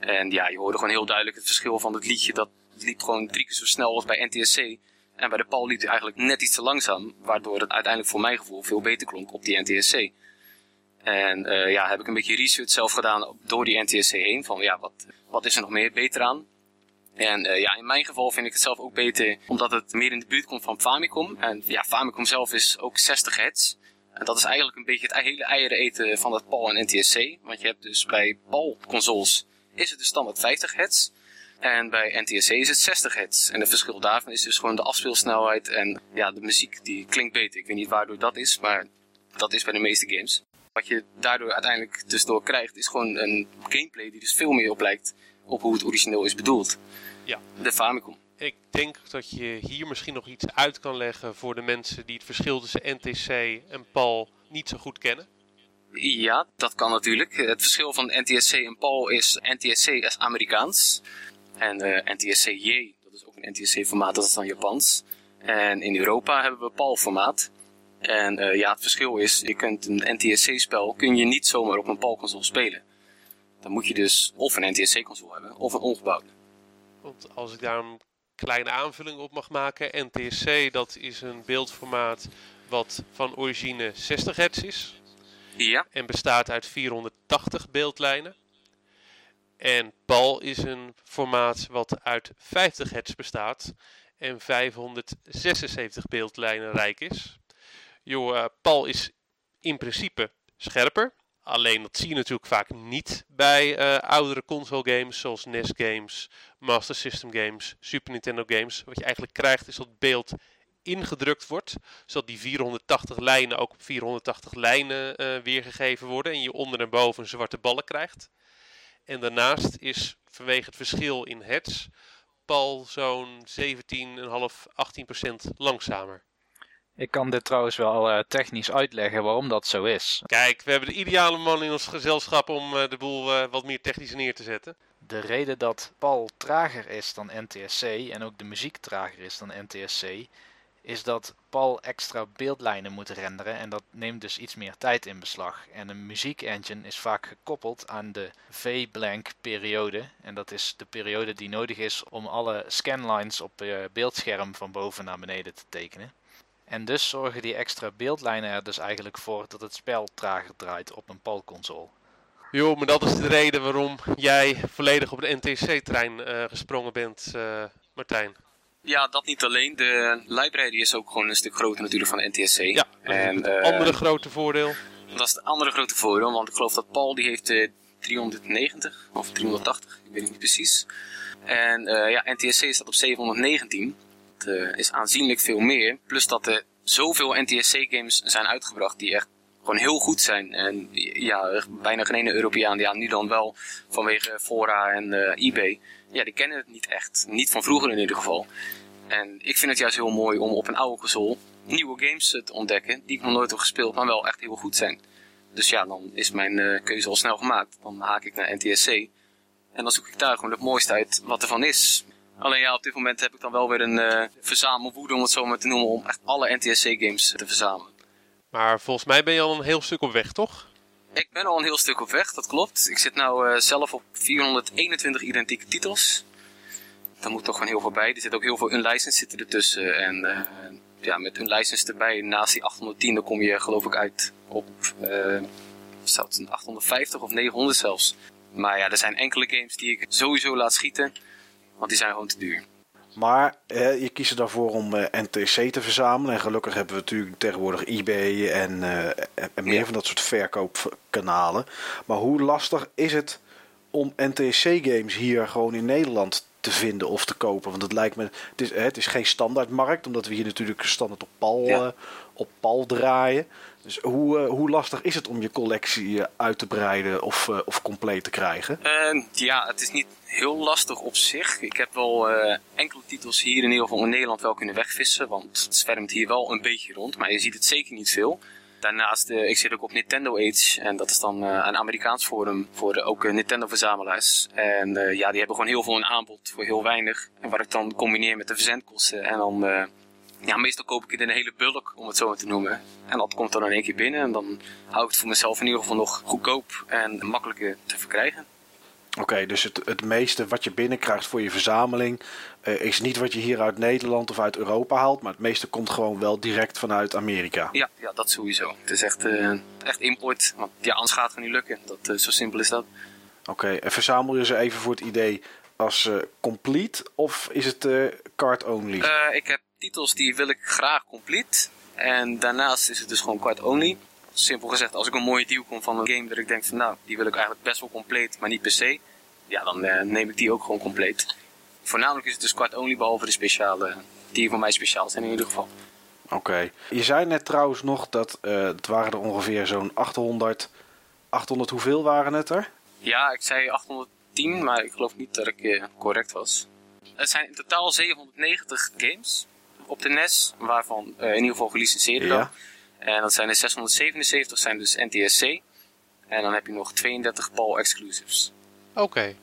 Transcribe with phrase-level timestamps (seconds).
[0.00, 2.32] En ja, je hoorde gewoon heel duidelijk het verschil van het liedje.
[2.32, 4.76] Dat liep gewoon drie keer zo snel als bij NTSC.
[5.18, 8.20] En bij de Paul liep hij eigenlijk net iets te langzaam, waardoor het uiteindelijk voor
[8.20, 10.10] mijn gevoel veel beter klonk op die NTSC.
[11.02, 14.44] En eh, ja, heb ik een beetje research zelf gedaan door die NTSC heen.
[14.44, 16.46] Van ja, wat, wat is er nog meer beter aan?
[17.14, 20.12] En eh, ja, in mijn geval vind ik het zelf ook beter omdat het meer
[20.12, 21.36] in de buurt komt van Famicom.
[21.40, 23.74] En ja, Famicom zelf is ook 60 hertz.
[24.12, 27.36] En dat is eigenlijk een beetje het hele eieren eten van het PAL en NTSC.
[27.42, 31.10] Want je hebt dus bij PAL-consoles is het de standaard 50 hertz.
[31.58, 33.50] En bij NTSC is het 60 hertz.
[33.50, 37.32] En het verschil daarvan is dus gewoon de afspeelsnelheid en ja, de muziek die klinkt
[37.32, 37.60] beter.
[37.60, 38.86] Ik weet niet waardoor dat is, maar
[39.36, 40.42] dat is bij de meeste games.
[40.72, 44.70] Wat je daardoor uiteindelijk dus door krijgt is gewoon een gameplay die dus veel meer
[44.70, 46.78] op lijkt op hoe het origineel is bedoeld.
[47.24, 47.40] Ja.
[47.62, 48.18] De Famicom.
[48.36, 52.14] Ik denk dat je hier misschien nog iets uit kan leggen voor de mensen die
[52.14, 53.28] het verschil tussen NTC
[53.70, 55.26] en PAL niet zo goed kennen.
[55.92, 57.36] Ja, dat kan natuurlijk.
[57.36, 61.02] Het verschil van NTSC en PAL is NTSC is Amerikaans.
[61.58, 65.04] En uh, NTSC-J, dat is ook een NTSC-formaat, dat is dan Japans.
[65.38, 67.50] En in Europa hebben we PAL-formaat.
[67.98, 71.86] En uh, ja, het verschil is, je kunt een NTSC-spel kun je niet zomaar op
[71.86, 72.82] een PAL-console spelen.
[73.60, 76.28] Dan moet je dus of een NTSC-console hebben, of een ongebouwde.
[77.00, 78.00] Want als ik daar een
[78.34, 82.28] kleine aanvulling op mag maken, NTSC dat is een beeldformaat
[82.68, 85.00] wat van origine 60 hertz is.
[85.56, 85.86] Ja.
[85.90, 88.34] En bestaat uit 480 beeldlijnen.
[89.58, 93.72] En PAL is een formaat wat uit 50 hertz bestaat
[94.18, 97.38] en 576 beeldlijnen rijk is.
[98.02, 99.10] Jo, uh, PAL is
[99.60, 101.14] in principe scherper.
[101.42, 106.30] Alleen dat zie je natuurlijk vaak niet bij uh, oudere console games zoals NES games,
[106.58, 108.82] Master System games, Super Nintendo games.
[108.84, 110.32] Wat je eigenlijk krijgt is dat beeld
[110.82, 111.74] ingedrukt wordt,
[112.06, 116.90] zodat die 480 lijnen ook op 480 lijnen uh, weergegeven worden en je onder en
[116.90, 118.30] boven zwarte ballen krijgt.
[119.08, 121.86] En daarnaast is vanwege het verschil in hertz
[122.44, 124.66] PAL zo'n 17,5,
[125.44, 126.22] 18% langzamer.
[126.96, 130.22] Ik kan dit trouwens wel uh, technisch uitleggen waarom dat zo is.
[130.26, 133.64] Kijk, we hebben de ideale man in ons gezelschap om uh, de boel uh, wat
[133.64, 134.76] meer technisch neer te zetten.
[134.98, 139.52] De reden dat PAL trager is dan NTSC en ook de muziek trager is dan
[139.66, 140.04] NTSC,
[140.80, 145.20] is dat PAL extra beeldlijnen moet renderen en dat neemt dus iets meer tijd in
[145.20, 145.68] beslag.
[145.72, 151.34] En een muziekengine is vaak gekoppeld aan de V-blank periode en dat is de periode
[151.34, 156.12] die nodig is om alle scanlines op je beeldscherm van boven naar beneden te tekenen.
[156.64, 160.92] En dus zorgen die extra beeldlijnen er dus eigenlijk voor dat het spel trager draait
[160.92, 161.88] op een PAL-console.
[162.50, 167.32] Jo, maar dat is de reden waarom jij volledig op de NTC-trein uh, gesprongen bent,
[167.34, 168.36] uh, Martijn.
[168.82, 169.76] Ja, dat niet alleen.
[169.76, 172.60] De library is ook gewoon een stuk groter natuurlijk van de NTSC.
[172.60, 174.74] Ja, en, het uh, andere grote voordeel.
[175.16, 177.68] Dat is het andere grote voordeel, want ik geloof dat Paul die heeft uh,
[178.00, 180.86] 390 of 380, ik weet het niet precies.
[181.44, 183.96] En uh, ja, NTSC staat op 719.
[184.38, 185.98] Dat is aanzienlijk veel meer.
[186.06, 189.28] Plus dat er zoveel NTSC-games zijn uitgebracht die echt
[189.68, 190.54] gewoon heel goed zijn.
[190.54, 193.54] En ja, bijna geen ene Europeaan, ja, nu dan wel
[193.88, 195.80] vanwege Fora en uh, eBay.
[196.12, 197.26] Ja, die kennen het niet echt.
[197.28, 198.46] Niet van vroeger in ieder geval.
[199.06, 202.52] En ik vind het juist heel mooi om op een oude console nieuwe games te
[202.52, 205.00] ontdekken die ik nog nooit heb gespeeld, maar wel echt heel goed zijn.
[205.54, 207.78] Dus ja, dan is mijn uh, keuze al snel gemaakt.
[207.82, 208.88] Dan haak ik naar NTSC.
[209.72, 212.04] En dan zoek ik daar gewoon het mooiste uit wat er van is.
[212.38, 215.30] Alleen ja, op dit moment heb ik dan wel weer een uh, verzamelwoede, om het
[215.30, 217.97] zo maar te noemen, om echt alle NTSC-games te verzamelen.
[218.50, 220.68] Maar volgens mij ben je al een heel stuk op weg, toch?
[221.12, 222.88] Ik ben al een heel stuk op weg, dat klopt.
[222.90, 226.24] Ik zit nou uh, zelf op 421 identieke titels.
[227.20, 228.14] Daar moet toch gewoon heel veel bij.
[228.14, 229.96] Er zit ook heel veel unlicensed zitten ertussen.
[229.96, 230.40] En uh,
[231.00, 234.68] ja, met unlicensed erbij, naast die 810, dan kom je geloof ik uit op
[235.02, 235.42] uh,
[236.48, 238.16] 850 of 900 zelfs.
[238.52, 241.12] Maar ja, er zijn enkele games die ik sowieso laat schieten,
[241.76, 242.64] want die zijn gewoon te duur.
[243.18, 246.34] Maar eh, je kiest ervoor om eh, NTC te verzamelen.
[246.34, 249.06] En gelukkig hebben we natuurlijk tegenwoordig eBay en, uh,
[249.54, 249.84] en meer ja.
[249.84, 251.66] van dat soort verkoopkanalen.
[252.06, 253.40] Maar hoe lastig is het
[253.90, 257.70] om NTC-games hier gewoon in Nederland te vinden of te kopen?
[257.70, 261.22] Want het lijkt me, het is, het is geen standaardmarkt, omdat we hier natuurlijk standaard
[261.22, 261.94] op pal, ja.
[262.32, 263.46] op pal draaien.
[263.82, 267.48] Dus hoe, uh, hoe lastig is het om je collectie uh, uit te breiden of,
[267.48, 268.80] uh, of compleet te krijgen?
[269.32, 271.60] Ja, het is niet heel lastig op zich.
[271.60, 272.28] Ik heb wel
[272.74, 275.28] enkele titels hier in ieder geval in Nederland wel kunnen wegvissen.
[275.28, 278.40] Want het zwermt hier wel een beetje rond, maar je ziet het zeker niet veel.
[278.80, 280.80] Daarnaast, ik zit ook op Nintendo Age.
[280.80, 284.48] En dat is dan een Amerikaans forum voor ook Nintendo-verzamelaars.
[284.54, 287.28] En ja, die hebben gewoon heel veel in aanbod voor heel weinig.
[287.40, 289.24] En waar ik dan combineer met de verzendkosten.
[289.24, 289.88] En dan
[290.40, 292.82] ja, meestal koop ik het in een hele bulk, om het zo te noemen.
[293.06, 294.20] En dat komt dan in één keer binnen.
[294.20, 297.98] En dan hou ik het voor mezelf in ieder geval nog goedkoop en makkelijker te
[297.98, 298.44] verkrijgen.
[299.20, 302.20] Oké, dus het, het meeste wat je binnenkrijgt voor je verzameling
[302.68, 305.66] uh, is niet wat je hier uit Nederland of uit Europa haalt, maar het meeste
[305.66, 307.68] komt gewoon wel direct vanuit Amerika.
[307.72, 308.74] Ja, ja dat sowieso.
[308.80, 311.78] Het is echt, uh, echt import, want ja, anders gaat het niet lukken.
[311.84, 312.84] Dat, uh, zo simpel is dat.
[313.40, 315.42] Oké, okay, en verzamel je ze even voor het idee
[315.76, 317.88] als complete of is het
[318.36, 319.02] card only?
[319.32, 321.68] ik heb titels die wil ik graag complete.
[321.94, 323.96] En daarnaast is het dus gewoon card only.
[324.32, 326.76] simpel gezegd, als ik een mooie deal kom van een game dat ik denk van
[326.76, 328.98] nou, die wil ik eigenlijk best wel compleet, maar niet per se.
[329.46, 331.34] Ja, dan eh, neem ik die ook gewoon compleet.
[331.88, 333.96] Voornamelijk is het dus quad only, behalve de speciale,
[334.30, 335.68] die voor mij speciaal zijn in ieder geval.
[336.30, 336.70] Oké.
[336.90, 340.70] Je zei net trouwens nog dat eh, het waren er ongeveer zo'n 800.
[341.28, 342.70] 800 hoeveel waren het er?
[342.98, 346.66] Ja, ik zei 810, maar ik geloof niet dat ik eh, correct was.
[347.14, 349.46] Het zijn in totaal 790 games
[349.86, 352.38] op de NES, waarvan eh, in ieder geval gelicenseerd dan.
[352.38, 352.50] Ja.
[352.98, 355.42] En dat zijn er 677 zijn dus NTSC.
[356.26, 358.52] En dan heb je nog 32 PAL exclusives.
[358.94, 359.36] Oké.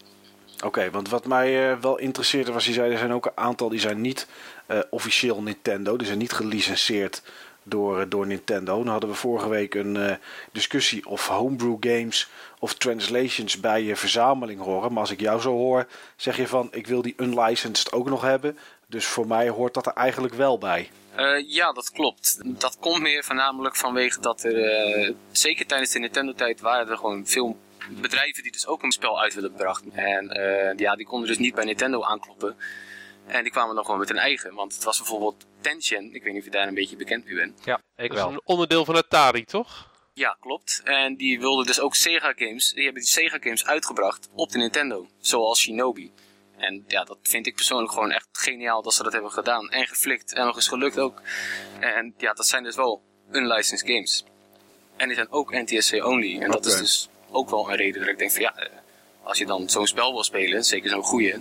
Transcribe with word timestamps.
Oké, 0.63 0.91
want 0.91 1.09
wat 1.09 1.25
mij 1.25 1.71
eh, 1.71 1.77
wel 1.77 1.97
interesseerde 1.97 2.51
was, 2.51 2.65
je 2.65 2.73
zei 2.73 2.91
er 2.91 2.97
zijn 2.97 3.13
ook 3.13 3.25
een 3.25 3.31
aantal 3.35 3.69
die 3.69 3.79
zijn 3.79 4.01
niet 4.01 4.27
eh, 4.65 4.79
officieel 4.89 5.41
Nintendo. 5.41 5.97
Die 5.97 6.07
zijn 6.07 6.19
niet 6.19 6.31
gelicenseerd 6.31 7.21
door, 7.63 7.99
eh, 7.99 8.05
door 8.09 8.27
Nintendo. 8.27 8.77
Dan 8.77 8.87
hadden 8.87 9.09
we 9.09 9.15
vorige 9.15 9.49
week 9.49 9.75
een 9.75 10.17
discussie 10.51 11.05
of 11.05 11.27
homebrew 11.27 11.77
games 11.79 12.29
of 12.59 12.73
translations 12.73 13.59
bij 13.59 13.83
je 13.83 13.95
verzameling 13.95 14.61
horen. 14.61 14.91
Maar 14.91 15.01
als 15.01 15.11
ik 15.11 15.19
jou 15.19 15.41
zo 15.41 15.51
hoor, 15.51 15.87
zeg 16.15 16.37
je 16.37 16.47
van 16.47 16.67
ik 16.71 16.87
wil 16.87 17.01
die 17.01 17.13
unlicensed 17.17 17.91
ook 17.91 18.09
nog 18.09 18.21
hebben. 18.21 18.57
Dus 18.87 19.05
voor 19.05 19.27
mij 19.27 19.49
hoort 19.49 19.73
dat 19.73 19.85
er 19.85 19.93
eigenlijk 19.93 20.33
wel 20.33 20.57
bij. 20.57 20.89
Ja, 21.47 21.71
dat 21.71 21.91
klopt. 21.91 22.39
Dat 22.43 22.77
komt 22.79 23.01
meer 23.01 23.23
voornamelijk 23.23 23.75
vanwege 23.75 24.19
dat 24.19 24.43
er, 24.43 25.13
zeker 25.31 25.65
tijdens 25.65 25.91
de 25.91 25.99
Nintendo-tijd, 25.99 26.61
waren 26.61 26.89
er 26.89 26.97
gewoon 26.97 27.27
veel 27.27 27.57
bedrijven 27.89 28.43
die 28.43 28.51
dus 28.51 28.67
ook 28.67 28.83
een 28.83 28.91
spel 28.91 29.21
uit 29.21 29.33
willen 29.33 29.53
brachten. 29.53 29.91
En 29.93 30.29
eh, 30.29 30.77
ja, 30.77 30.95
die 30.95 31.05
konden 31.05 31.27
dus 31.27 31.37
niet 31.37 31.55
bij 31.55 31.65
Nintendo 31.65 32.03
aankloppen. 32.03 32.55
En 33.27 33.43
die 33.43 33.51
kwamen 33.51 33.75
dan 33.75 33.83
gewoon 33.85 33.99
met 33.99 34.09
hun 34.09 34.17
eigen. 34.17 34.53
Want 34.53 34.73
het 34.73 34.83
was 34.83 34.97
bijvoorbeeld 34.97 35.45
Tension. 35.61 36.13
Ik 36.13 36.23
weet 36.23 36.31
niet 36.33 36.39
of 36.39 36.45
je 36.45 36.51
daar 36.51 36.67
een 36.67 36.73
beetje 36.73 36.95
bekend 36.95 37.25
mee 37.25 37.35
bent. 37.35 37.61
Ja, 37.63 37.75
ik 37.95 38.09
Dat 38.09 38.17
is 38.17 38.23
wel. 38.23 38.31
een 38.31 38.41
onderdeel 38.43 38.85
van 38.85 38.95
Atari, 38.95 39.43
toch? 39.45 39.93
Ja, 40.13 40.37
klopt. 40.39 40.81
En 40.83 41.15
die 41.15 41.39
wilden 41.39 41.65
dus 41.65 41.79
ook 41.79 41.95
Sega 41.95 42.33
games. 42.35 42.71
Die 42.73 42.83
hebben 42.83 43.01
die 43.01 43.11
Sega 43.11 43.37
games 43.41 43.65
uitgebracht 43.65 44.29
op 44.33 44.51
de 44.51 44.57
Nintendo. 44.57 45.07
Zoals 45.19 45.59
Shinobi. 45.59 46.11
En 46.57 46.83
ja, 46.87 47.03
dat 47.03 47.17
vind 47.21 47.47
ik 47.47 47.55
persoonlijk 47.55 47.91
gewoon 47.91 48.11
echt 48.11 48.27
geniaal 48.31 48.81
dat 48.81 48.93
ze 48.93 49.03
dat 49.03 49.13
hebben 49.13 49.31
gedaan. 49.31 49.69
En 49.69 49.87
geflikt. 49.87 50.33
En 50.33 50.45
nog 50.45 50.55
eens 50.55 50.67
gelukt 50.67 50.99
ook. 50.99 51.21
En 51.79 52.13
ja, 52.17 52.33
dat 52.33 52.47
zijn 52.47 52.63
dus 52.63 52.75
wel 52.75 53.01
unlicensed 53.31 53.87
games. 53.89 54.23
En 54.95 55.07
die 55.07 55.15
zijn 55.15 55.31
ook 55.31 55.51
NTSC 55.51 55.93
only. 56.05 56.39
En 56.41 56.51
dat 56.51 56.65
is 56.65 56.77
dus 56.77 57.09
ook 57.31 57.49
wel 57.49 57.69
een 57.69 57.75
reden 57.75 58.01
dat 58.01 58.09
ik 58.09 58.17
denk 58.17 58.31
van 58.31 58.41
ja, 58.41 58.55
eh, 58.55 58.69
als 59.23 59.38
je 59.38 59.45
dan 59.45 59.69
zo'n 59.69 59.88
spel 59.88 60.13
wil 60.13 60.23
spelen, 60.23 60.63
zeker 60.63 60.89
zo'n 60.89 61.03
goede, 61.03 61.39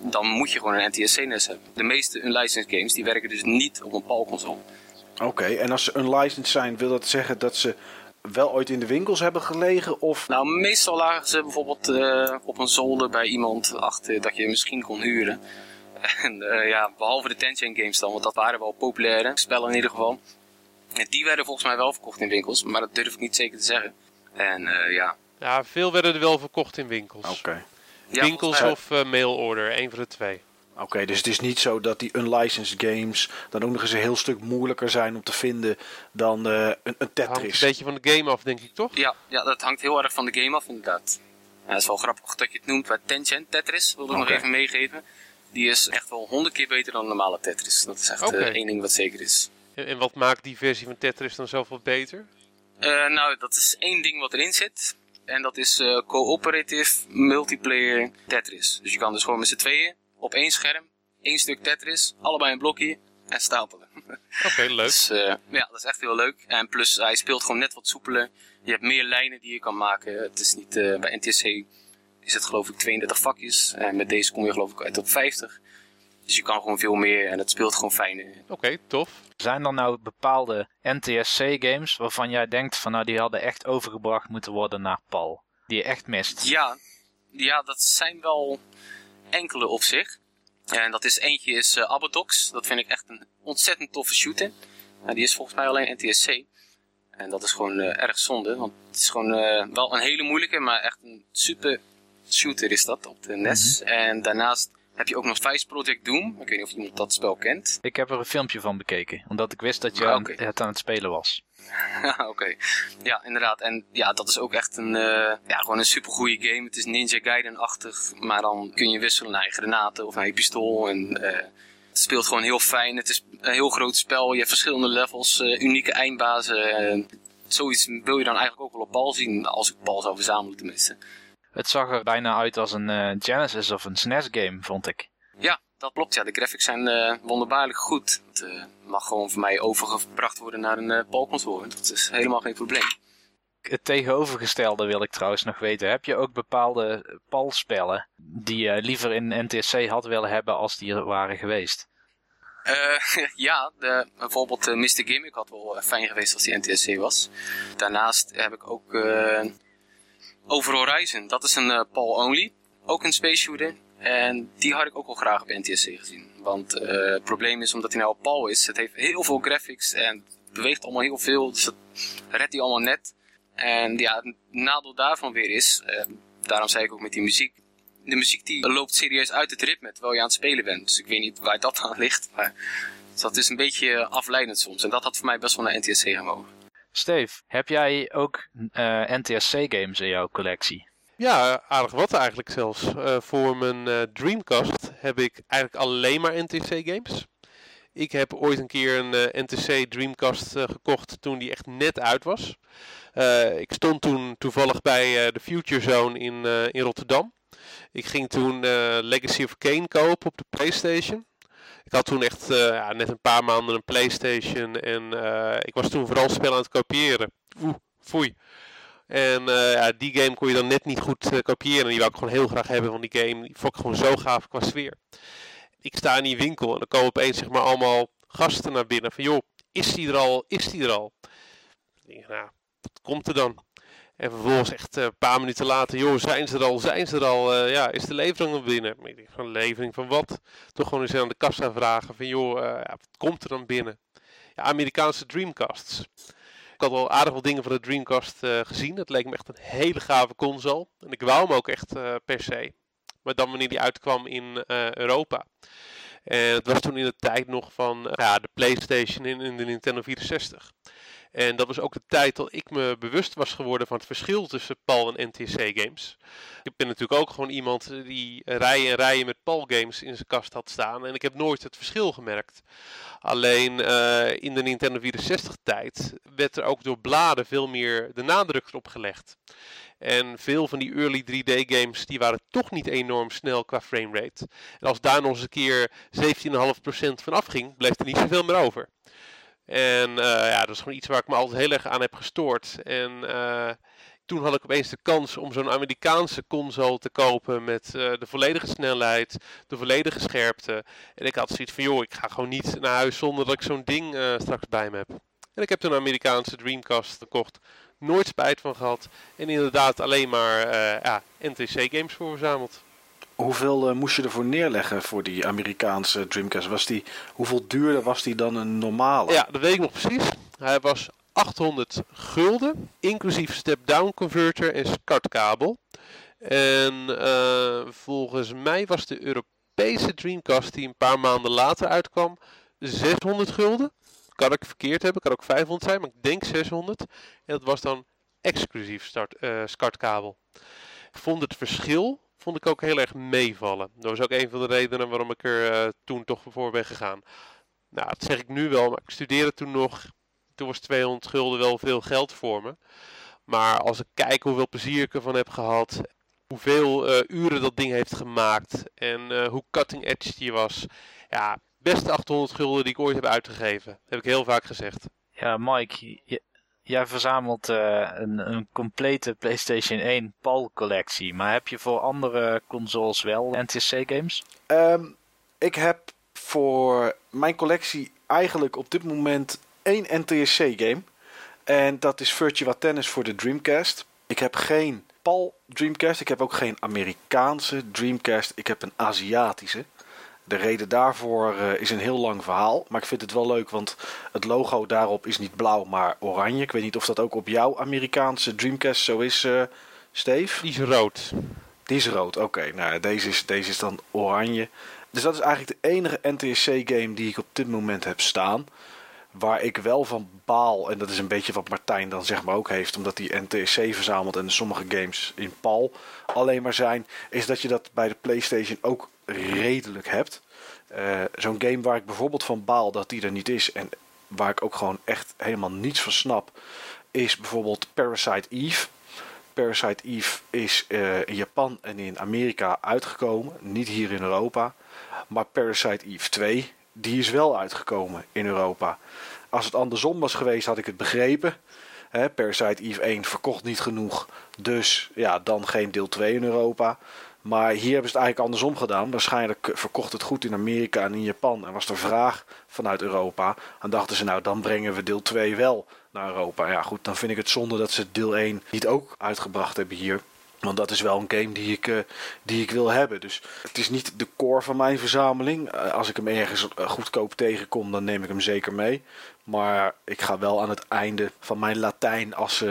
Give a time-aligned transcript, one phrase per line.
[0.00, 1.64] dan moet je gewoon een NTSC-NES hebben.
[1.74, 4.58] De meeste unlicensed games die werken dus niet op een PAL-console.
[5.22, 7.74] Oké, en als ze unlicensed zijn, wil dat zeggen dat ze
[8.32, 10.00] wel ooit in de winkels hebben gelegen?
[10.00, 14.48] Of Nou, meestal lagen ze bijvoorbeeld eh, op een zolder bij iemand achter dat je
[14.48, 15.40] misschien kon huren.
[16.22, 19.74] En eh, ja, behalve de Tension games dan, want dat waren wel populaire spellen in
[19.74, 20.20] ieder geval.
[20.94, 23.58] En die werden volgens mij wel verkocht in winkels, maar dat durf ik niet zeker
[23.58, 23.94] te zeggen.
[24.36, 27.38] En eh, ja, Ja, veel werden er wel verkocht in winkels.
[27.38, 27.64] Oké.
[28.08, 30.40] ja winkels of eh, mailorder, een van de twee.
[30.78, 33.98] Oké, dus het is niet zo dat die unlicensed games dan ook nog eens een
[34.00, 35.76] heel stuk moeilijker zijn om te vinden
[36.12, 37.60] dan eh, een, een Hangt Tetris.
[37.62, 38.96] een beetje van de game af, denk ik, toch?
[38.96, 41.20] Ja, ja, dat hangt heel erg van de game af inderdaad.
[41.66, 44.30] Ja, het is wel grappig dat je het noemt, maar Tension Tetris, wilde ik nog
[44.30, 45.02] even meegeven.
[45.50, 47.84] Die is echt wel honderd keer beter dan normale Tetris.
[47.84, 49.50] Dat is echt eh, één ding wat zeker is.
[49.74, 52.24] En en wat maakt die versie van Tetris dan zoveel beter?
[52.78, 54.96] Eh, nou, dat is één ding wat erin zit.
[55.24, 58.80] En dat is eh, cooperative multiplayer Tetris.
[58.82, 60.88] Dus je kan dus gewoon met z'n tweeën op één scherm,
[61.22, 63.88] één stuk Tetris, allebei een blokje en stapelen.
[64.44, 64.76] Oké, leuk.
[64.86, 66.44] Dus eh, ja, dat is echt heel leuk.
[66.46, 68.30] En plus, hij speelt gewoon net wat soepeler.
[68.62, 70.22] Je hebt meer lijnen die je kan maken.
[70.22, 71.44] Het is niet, bij NTSC
[72.20, 73.74] is het geloof ik 32 vakjes.
[73.76, 75.60] En met deze kom je geloof ik uit op 50.
[76.26, 78.42] Dus je kan gewoon veel meer en het speelt gewoon fijner.
[78.48, 79.10] Oké, tof.
[79.36, 84.52] Zijn er nou bepaalde NTSC-games waarvan jij denkt van nou die hadden echt overgebracht moeten
[84.52, 85.42] worden naar PAL?
[85.66, 86.48] Die je echt mist?
[86.48, 86.76] Ja,
[87.30, 88.58] ja, dat zijn wel
[89.30, 90.18] enkele op zich.
[90.66, 92.50] En dat is eentje is uh, Abadox.
[92.50, 94.50] Dat vind ik echt een ontzettend toffe shooter.
[95.06, 96.42] Uh, die is volgens mij alleen NTSC.
[97.10, 98.56] En dat is gewoon uh, erg zonde.
[98.56, 101.80] Want het is gewoon uh, wel een hele moeilijke, maar echt een super
[102.28, 103.80] shooter is dat op de NES.
[103.80, 103.96] Mm -hmm.
[103.96, 106.36] En daarnaast heb je ook nog Vice Project Doom.
[106.40, 107.78] Ik weet niet of iemand dat spel kent.
[107.82, 110.36] Ik heb er een filmpje van bekeken, omdat ik wist dat je ah, okay.
[110.46, 111.42] het aan het spelen was.
[112.12, 112.58] Oké, okay.
[113.02, 113.60] ja, inderdaad.
[113.60, 116.64] En ja, dat is ook echt een, uh, ja, gewoon een super goede game.
[116.64, 120.32] Het is Ninja Gaiden-achtig, maar dan kun je wisselen naar je granaten of naar je
[120.32, 120.88] pistool.
[120.88, 121.30] En uh,
[121.88, 122.96] het speelt gewoon heel fijn.
[122.96, 124.32] Het is een heel groot spel.
[124.32, 127.08] Je hebt verschillende levels, uh, unieke eindbazen.
[127.46, 130.56] zoiets wil je dan eigenlijk ook wel op bal zien, als ik bal zou verzamelen
[130.56, 130.96] tenminste.
[131.56, 135.08] Het zag er bijna uit als een uh, Genesis of een SNES game, vond ik.
[135.38, 136.14] Ja, dat klopt.
[136.14, 138.22] Ja, de graphics zijn uh, wonderbaarlijk goed.
[138.28, 141.66] Het uh, mag gewoon voor mij overgebracht worden naar een uh, palconsole.
[141.66, 142.82] Dat is helemaal geen probleem.
[143.60, 145.90] Het tegenovergestelde wil ik trouwens nog weten.
[145.90, 150.94] Heb je ook bepaalde PAL-spellen die je liever in NTSC had willen hebben als die
[150.94, 151.88] er waren geweest?
[153.48, 155.04] ja, de, bijvoorbeeld Mr.
[155.06, 157.30] Gimmick had wel fijn geweest als die NTSC was.
[157.76, 158.92] Daarnaast heb ik ook
[160.46, 161.26] over Horizon.
[161.26, 162.52] Dat is een uh, PAL-only.
[162.84, 163.76] Ook een space shooter.
[163.98, 166.30] En die had ik ook wel graag op NTSC gezien.
[166.38, 169.92] Want uh, het probleem is, omdat hij nou PAL is, het heeft heel veel graphics
[169.92, 171.52] en beweegt allemaal heel veel.
[171.52, 171.74] Dus dat
[172.30, 173.14] redt hij allemaal net.
[173.54, 176.04] En ja, het nadeel daarvan weer is, uh,
[176.40, 177.52] daarom zei ik ook met die muziek.
[178.04, 180.86] De muziek die loopt serieus uit het ritme terwijl je aan het spelen bent.
[180.86, 182.28] Dus ik weet niet waar dat aan ligt.
[182.34, 182.54] Maar
[183.20, 184.84] dat is een beetje afleidend soms.
[184.84, 186.55] En dat had voor mij best wel naar NTSC gemogen.
[186.98, 190.88] Steve, heb jij ook uh, NTSC-games in jouw collectie?
[191.16, 192.82] Ja, aardig wat eigenlijk zelfs.
[192.84, 197.26] Uh, voor mijn uh, Dreamcast heb ik eigenlijk alleen maar NTSC-games.
[197.92, 202.56] Ik heb ooit een keer een NTC Dreamcast gekocht toen die echt net uit was.
[203.58, 207.32] ik stond toen toevallig bij de Future Zone in, in Rotterdam.
[207.92, 208.60] Ik ging toen
[209.00, 211.26] Legacy of Kane kopen op de PlayStation.
[211.86, 215.02] Ik had toen echt ja, net een paar maanden een PlayStation en
[215.62, 217.32] ik was toen vooral spellen aan het kopiëren.
[217.62, 218.34] Oeh, foei.
[219.06, 221.82] En ja, die game kon je dan net niet goed kopiëren.
[221.82, 223.42] En die wou ik gewoon heel graag hebben van die game.
[223.42, 224.92] Die vond ik gewoon zo gaaf qua sfeer
[225.86, 229.12] ik sta in die winkel en dan komen opeens zeg maar allemaal gasten naar binnen.
[229.12, 229.38] Van joh,
[229.72, 230.44] is die er al?
[230.48, 231.12] Is die er al?
[232.06, 232.48] Nou,
[232.80, 233.64] wat komt er dan?
[234.16, 236.78] En vervolgens echt eh, een paar minuten later, joh, zijn ze er al?
[236.78, 237.54] Zijn ze er al?
[237.54, 238.96] Uh, ja, is de levering al binnen?
[239.00, 240.40] Maar van levering van wat?
[240.72, 243.98] Toch gewoon eens aan de kassa vragen van joh, ja, wat komt er dan binnen?
[244.54, 246.00] Ja, Amerikaanse Dreamcasts.
[246.74, 248.96] Ik had al aardig wat dingen van de Dreamcast gezien.
[248.96, 250.86] Het leek me echt een hele gave console.
[251.00, 251.92] En ik wou hem ook echt
[252.24, 252.72] per se.
[253.22, 255.46] Maar dan wanneer die uitkwam in Europa.
[256.24, 260.02] En het was toen in de tijd nog van ja, de PlayStation en de Nintendo
[260.02, 260.72] 64.
[261.36, 264.46] En dat was ook de tijd dat ik me bewust was geworden van het verschil
[264.46, 266.16] tussen PAL en NTC games.
[266.62, 270.26] Ik ben natuurlijk ook gewoon iemand die rijen en rijen met PAL games in zijn
[270.26, 271.06] kast had staan.
[271.06, 272.62] En ik heb nooit het verschil gemerkt.
[273.20, 278.22] Alleen uh, in de Nintendo 64 tijd werd er ook door bladen veel meer de
[278.22, 279.36] nadruk erop gelegd.
[279.98, 284.48] En veel van die early 3D games die waren toch niet enorm snel qua framerate.
[284.80, 286.52] En als daar nog eens een keer 17,5%
[287.14, 288.88] van afging, bleef er niet zoveel meer over.
[289.66, 292.14] En uh, ja, dat is gewoon iets waar ik me altijd heel erg aan heb
[292.14, 292.82] gestoord.
[292.82, 293.70] En uh,
[294.24, 298.26] toen had ik opeens de kans om zo'n Amerikaanse console te kopen met uh, de
[298.26, 300.84] volledige snelheid, de volledige scherpte.
[301.14, 303.62] En ik had zoiets van, joh, ik ga gewoon niet naar huis zonder dat ik
[303.62, 305.08] zo'n ding straks bij me heb.
[305.54, 307.58] En ik heb toen een Amerikaanse Dreamcast gekocht
[307.98, 309.08] Nooit spijt van gehad.
[309.36, 312.82] En inderdaad alleen maar ja, NTC-games voor verzameld.
[313.36, 316.68] Hoeveel uh, moest je ervoor neerleggen voor die Amerikaanse Dreamcast?
[316.68, 319.32] Was die, hoeveel duurder was die dan een normale?
[319.32, 320.28] Ja, dat weet ik nog precies.
[320.58, 325.76] Hij was 800 gulden, inclusief step-down converter en SCART-kabel.
[326.38, 332.38] En uh, volgens mij was de Europese Dreamcast die een paar maanden later uitkwam
[332.78, 333.92] 600 gulden
[334.36, 337.00] kan ik verkeerd hebben, kan ook 500 zijn, maar ik denk 600.
[337.00, 337.06] En
[337.44, 338.04] dat was dan
[338.40, 340.36] exclusief start, uh, SCART-kabel.
[341.12, 343.90] Ik vond het verschil vond ik ook heel erg meevallen.
[343.94, 346.84] Dat was ook een van de redenen waarom ik er uh, toen toch voor ben
[346.84, 347.20] gegaan.
[347.88, 350.10] Nou, dat zeg ik nu wel, maar ik studeerde toen nog.
[350.54, 352.76] Toen was 200 gulden wel veel geld voor me.
[353.44, 356.00] Maar als ik kijk hoeveel plezier ik ervan heb gehad,
[356.46, 360.86] hoeveel uh, uren dat ding heeft gemaakt en hoe cutting edge die was.
[361.28, 364.00] Ja, beste 800 gulden die ik ooit heb uitgegeven.
[364.04, 365.06] Heb ik heel vaak gezegd.
[365.30, 366.20] Ja, Mike,
[366.88, 371.34] jij verzamelt uh, een, een, complete PlayStation 1 PAL-collectie.
[371.34, 374.42] Maar heb je voor andere consoles wel NTSC-games?
[374.66, 375.16] Um,
[375.58, 375.98] ik heb
[376.32, 381.02] voor mijn collectie eigenlijk op dit moment één NTSC-game.
[381.64, 384.06] En dat is Virtua Tennis voor de Dreamcast.
[384.26, 386.20] Ik heb geen PAL Dreamcast.
[386.20, 388.52] Ik heb ook geen Amerikaanse Dreamcast.
[388.54, 389.84] Ik heb een Aziatische.
[390.48, 392.86] De reden daarvoor uh, is een heel lang verhaal.
[392.88, 393.96] Maar ik vind het wel leuk, want
[394.32, 396.62] het logo daarop is niet blauw, maar oranje.
[396.62, 399.62] Ik weet niet of dat ook op jouw Amerikaanse Dreamcast zo is, uh,
[400.12, 400.62] Steve.
[400.62, 401.32] Die is rood.
[401.82, 402.72] Die is rood, oké.
[402.74, 404.68] Nou, deze is, deze is dan oranje.
[405.10, 408.66] Dus dat is eigenlijk de enige NTSC-game die ik op dit moment heb staan.
[409.30, 412.54] Waar ik wel van baal, en dat is een beetje wat Martijn dan zeg maar
[412.54, 415.92] ook heeft, omdat hij NTSC verzamelt en sommige games in PAL
[416.26, 420.42] alleen maar zijn, is dat je dat bij de PlayStation ook redelijk hebt.
[420.98, 423.88] Uh, Zo'n game waar ik bijvoorbeeld van baal dat die er niet is en
[424.26, 426.50] waar ik ook gewoon echt helemaal niets van snap,
[427.10, 428.86] is bijvoorbeeld Parasite Eve.
[429.52, 434.74] Parasite Eve is uh, in Japan en in Amerika uitgekomen, niet hier in Europa.
[435.26, 438.98] Maar Parasite Eve 2, die is wel uitgekomen in Europa.
[439.48, 441.56] Als het andersom was geweest, had ik het begrepen.
[442.34, 446.98] Parasite Eve 1 verkocht niet genoeg, dus ja, dan geen deel 2 in Europa.
[447.46, 449.10] Maar hier hebben ze het eigenlijk andersom gedaan.
[449.10, 451.66] Waarschijnlijk verkocht het goed in Amerika en in Japan.
[451.66, 453.56] En was er vraag vanuit Europa.
[453.80, 456.70] En dachten ze, nou dan brengen we deel 2 wel naar Europa.
[456.70, 459.96] Ja goed, dan vind ik het zonde dat ze deel 1 niet ook uitgebracht hebben
[459.96, 460.20] hier.
[460.60, 461.98] Want dat is wel een game die ik, uh,
[462.42, 463.20] die ik wil hebben.
[463.20, 465.74] Dus het is niet de core van mijn verzameling.
[465.74, 469.02] Uh, als ik hem ergens goedkoop tegenkom, dan neem ik hem zeker mee.
[469.44, 472.64] Maar ik ga wel aan het einde van mijn Latijn als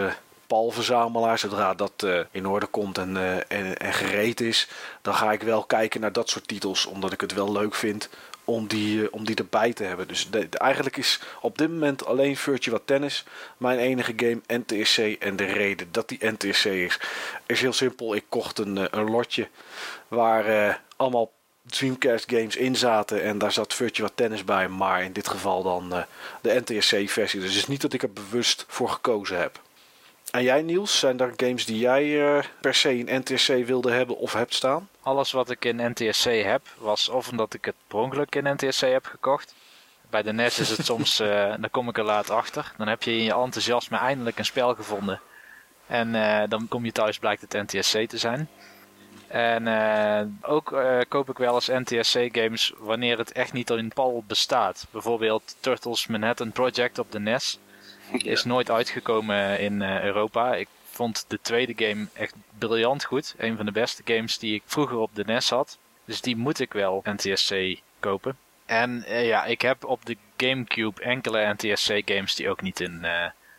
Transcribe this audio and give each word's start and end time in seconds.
palverzamelaar. 0.47 1.39
Zodra 1.39 1.73
dat 1.73 2.03
uh, 2.05 2.19
in 2.31 2.47
orde 2.47 2.65
komt 2.65 2.97
en, 2.97 3.15
uh, 3.15 3.51
en, 3.51 3.93
gereed 3.93 4.41
is, 4.41 4.67
dan 5.01 5.13
ga 5.13 5.31
ik 5.31 5.41
wel 5.41 5.63
kijken 5.63 6.01
naar 6.01 6.12
dat 6.12 6.29
soort 6.29 6.47
titels. 6.47 6.86
Omdat 6.86 7.12
ik 7.12 7.21
het 7.21 7.34
wel 7.34 7.51
leuk 7.51 7.75
vind 7.75 8.10
om 8.43 8.67
die, 8.67 8.97
uh, 8.97 9.08
om 9.12 9.25
die 9.25 9.36
erbij 9.36 9.73
te 9.73 9.84
hebben. 9.84 10.08
Dus 10.08 10.29
eigenlijk 10.51 10.97
is 10.97 11.21
op 11.41 11.58
dit 11.58 11.69
moment 11.69 12.05
alleen 12.05 12.38
Virtua 12.38 12.79
Tennis 12.86 13.23
mijn 13.58 13.79
enige 13.79 14.13
game 14.15 14.41
NTSC. 14.47 14.97
En 14.97 15.36
de 15.36 15.45
reden 15.45 15.88
dat 15.91 16.10
die 16.10 16.19
NTSC 16.31 16.65
is, 16.65 16.99
is 17.45 17.62
heel 17.62 17.73
simpel. 17.73 18.15
Ik 18.15 18.25
kocht 18.29 18.60
een, 18.60 18.97
een 18.97 19.10
lotje 19.12 19.47
waar 20.08 20.81
allemaal 20.95 21.31
Dreamcast 21.65 22.29
games 22.29 22.55
in 22.55 22.75
zaten 22.75 23.23
en 23.23 23.38
daar 23.38 23.51
zat 23.51 23.73
Virtua 23.73 24.10
Tennis 24.15 24.43
bij, 24.43 24.67
maar 24.67 25.03
in 25.03 25.13
dit 25.13 25.27
geval 25.27 25.63
dan 25.63 26.05
de 26.41 26.62
NTSC-versie. 26.65 27.39
Dus 27.39 27.49
het 27.49 27.58
is 27.58 27.67
niet 27.67 27.81
dat 27.81 27.93
ik 27.93 28.03
er 28.03 28.13
bewust 28.13 28.65
voor 28.67 28.89
gekozen 28.89 29.39
heb. 29.39 29.60
En 30.36 30.43
jij 30.43 30.62
Niels, 30.62 31.00
zijn 31.00 31.19
er 31.19 31.34
games 31.38 31.65
die 31.65 31.78
jij 31.78 32.06
uh, 32.06 32.43
per 32.62 32.74
se 32.74 32.98
in 32.98 33.19
NTSC 33.19 33.48
wilde 33.48 33.91
hebben 33.91 34.17
of 34.17 34.34
hebt 34.34 34.54
staan? 34.54 34.89
Alles 35.02 35.32
wat 35.32 35.50
ik 35.50 35.65
in 35.65 35.91
NTSC 35.91 36.24
heb, 36.24 36.62
was 36.78 37.10
of 37.10 37.30
omdat 37.30 37.54
ik 37.54 37.65
het 37.65 37.76
per 37.88 38.00
ongeluk 38.00 38.36
in 38.36 38.54
NTSC 38.54 38.82
heb 38.82 39.06
gekocht. 39.06 39.56
Bij 40.10 40.21
de 40.21 40.34
NES 40.34 40.60
is 40.60 40.69
het 40.69 40.86
soms, 40.91 41.21
uh, 41.21 41.54
dan 41.60 41.69
kom 41.71 41.89
ik 41.89 41.98
er 41.98 42.04
laat 42.04 42.30
achter. 42.30 42.74
Dan 42.78 42.88
heb 42.88 43.04
je 43.04 43.12
in 43.12 43.24
je 43.24 43.34
enthousiasme 43.34 43.98
eindelijk 43.98 44.38
een 44.38 44.45
spel 44.45 44.76
gevonden. 44.76 45.21
En 45.88 46.12
dan 46.50 46.67
kom 46.67 46.86
je 46.86 46.91
thuis, 46.91 47.19
blijkt 47.19 47.41
het 47.41 47.71
NTSC 47.71 47.98
te 48.08 48.17
zijn. 48.17 48.50
En 49.28 49.67
uh, 49.67 50.52
ook 50.52 50.71
uh, 50.71 51.00
koop 51.08 51.30
ik 51.30 51.38
wel 51.38 51.54
eens 51.54 51.67
NTSC 51.67 52.19
games 52.32 52.74
wanneer 52.78 53.17
het 53.17 53.32
echt 53.32 53.54
niet 53.54 53.69
in 53.69 53.91
PAL 53.93 54.24
bestaat. 54.28 54.88
Bijvoorbeeld 54.91 55.56
Turtles 55.60 56.08
Manhattan 56.08 56.52
Project 56.52 57.00
op 57.00 57.12
de 57.12 57.19
NES. 57.19 57.60
Is 58.24 58.44
nooit 58.44 58.72
uitgekomen 58.72 59.60
in 59.60 59.82
uh, 59.82 60.04
Europa. 60.04 60.56
Ik 60.56 60.68
vond 60.89 61.26
de 61.28 61.39
tweede 61.41 61.74
game 61.76 62.08
echt 62.13 62.36
briljant 62.58 63.04
goed. 63.04 63.36
Een 63.38 63.58
van 63.58 63.65
de 63.65 63.72
beste 63.72 64.02
games 64.06 64.38
die 64.38 64.56
ik 64.56 64.63
vroeger 64.65 64.98
op 64.98 65.15
de 65.15 65.24
NES 65.26 65.50
had. 65.50 65.78
Dus 66.06 66.22
die 66.22 66.36
moet 66.36 66.60
ik 66.60 66.74
wel 66.74 67.04
NTSC 67.04 67.56
kopen. 68.00 68.38
En 68.65 69.04
ja, 69.08 69.46
ik 69.46 69.62
heb 69.62 69.86
op 69.86 70.06
de 70.06 70.18
Gamecube 70.38 71.02
enkele 71.02 71.54
NTSC 71.54 72.02
games 72.06 72.36
die 72.36 72.50
ook 72.50 72.62
niet 72.62 72.80
in 72.80 73.06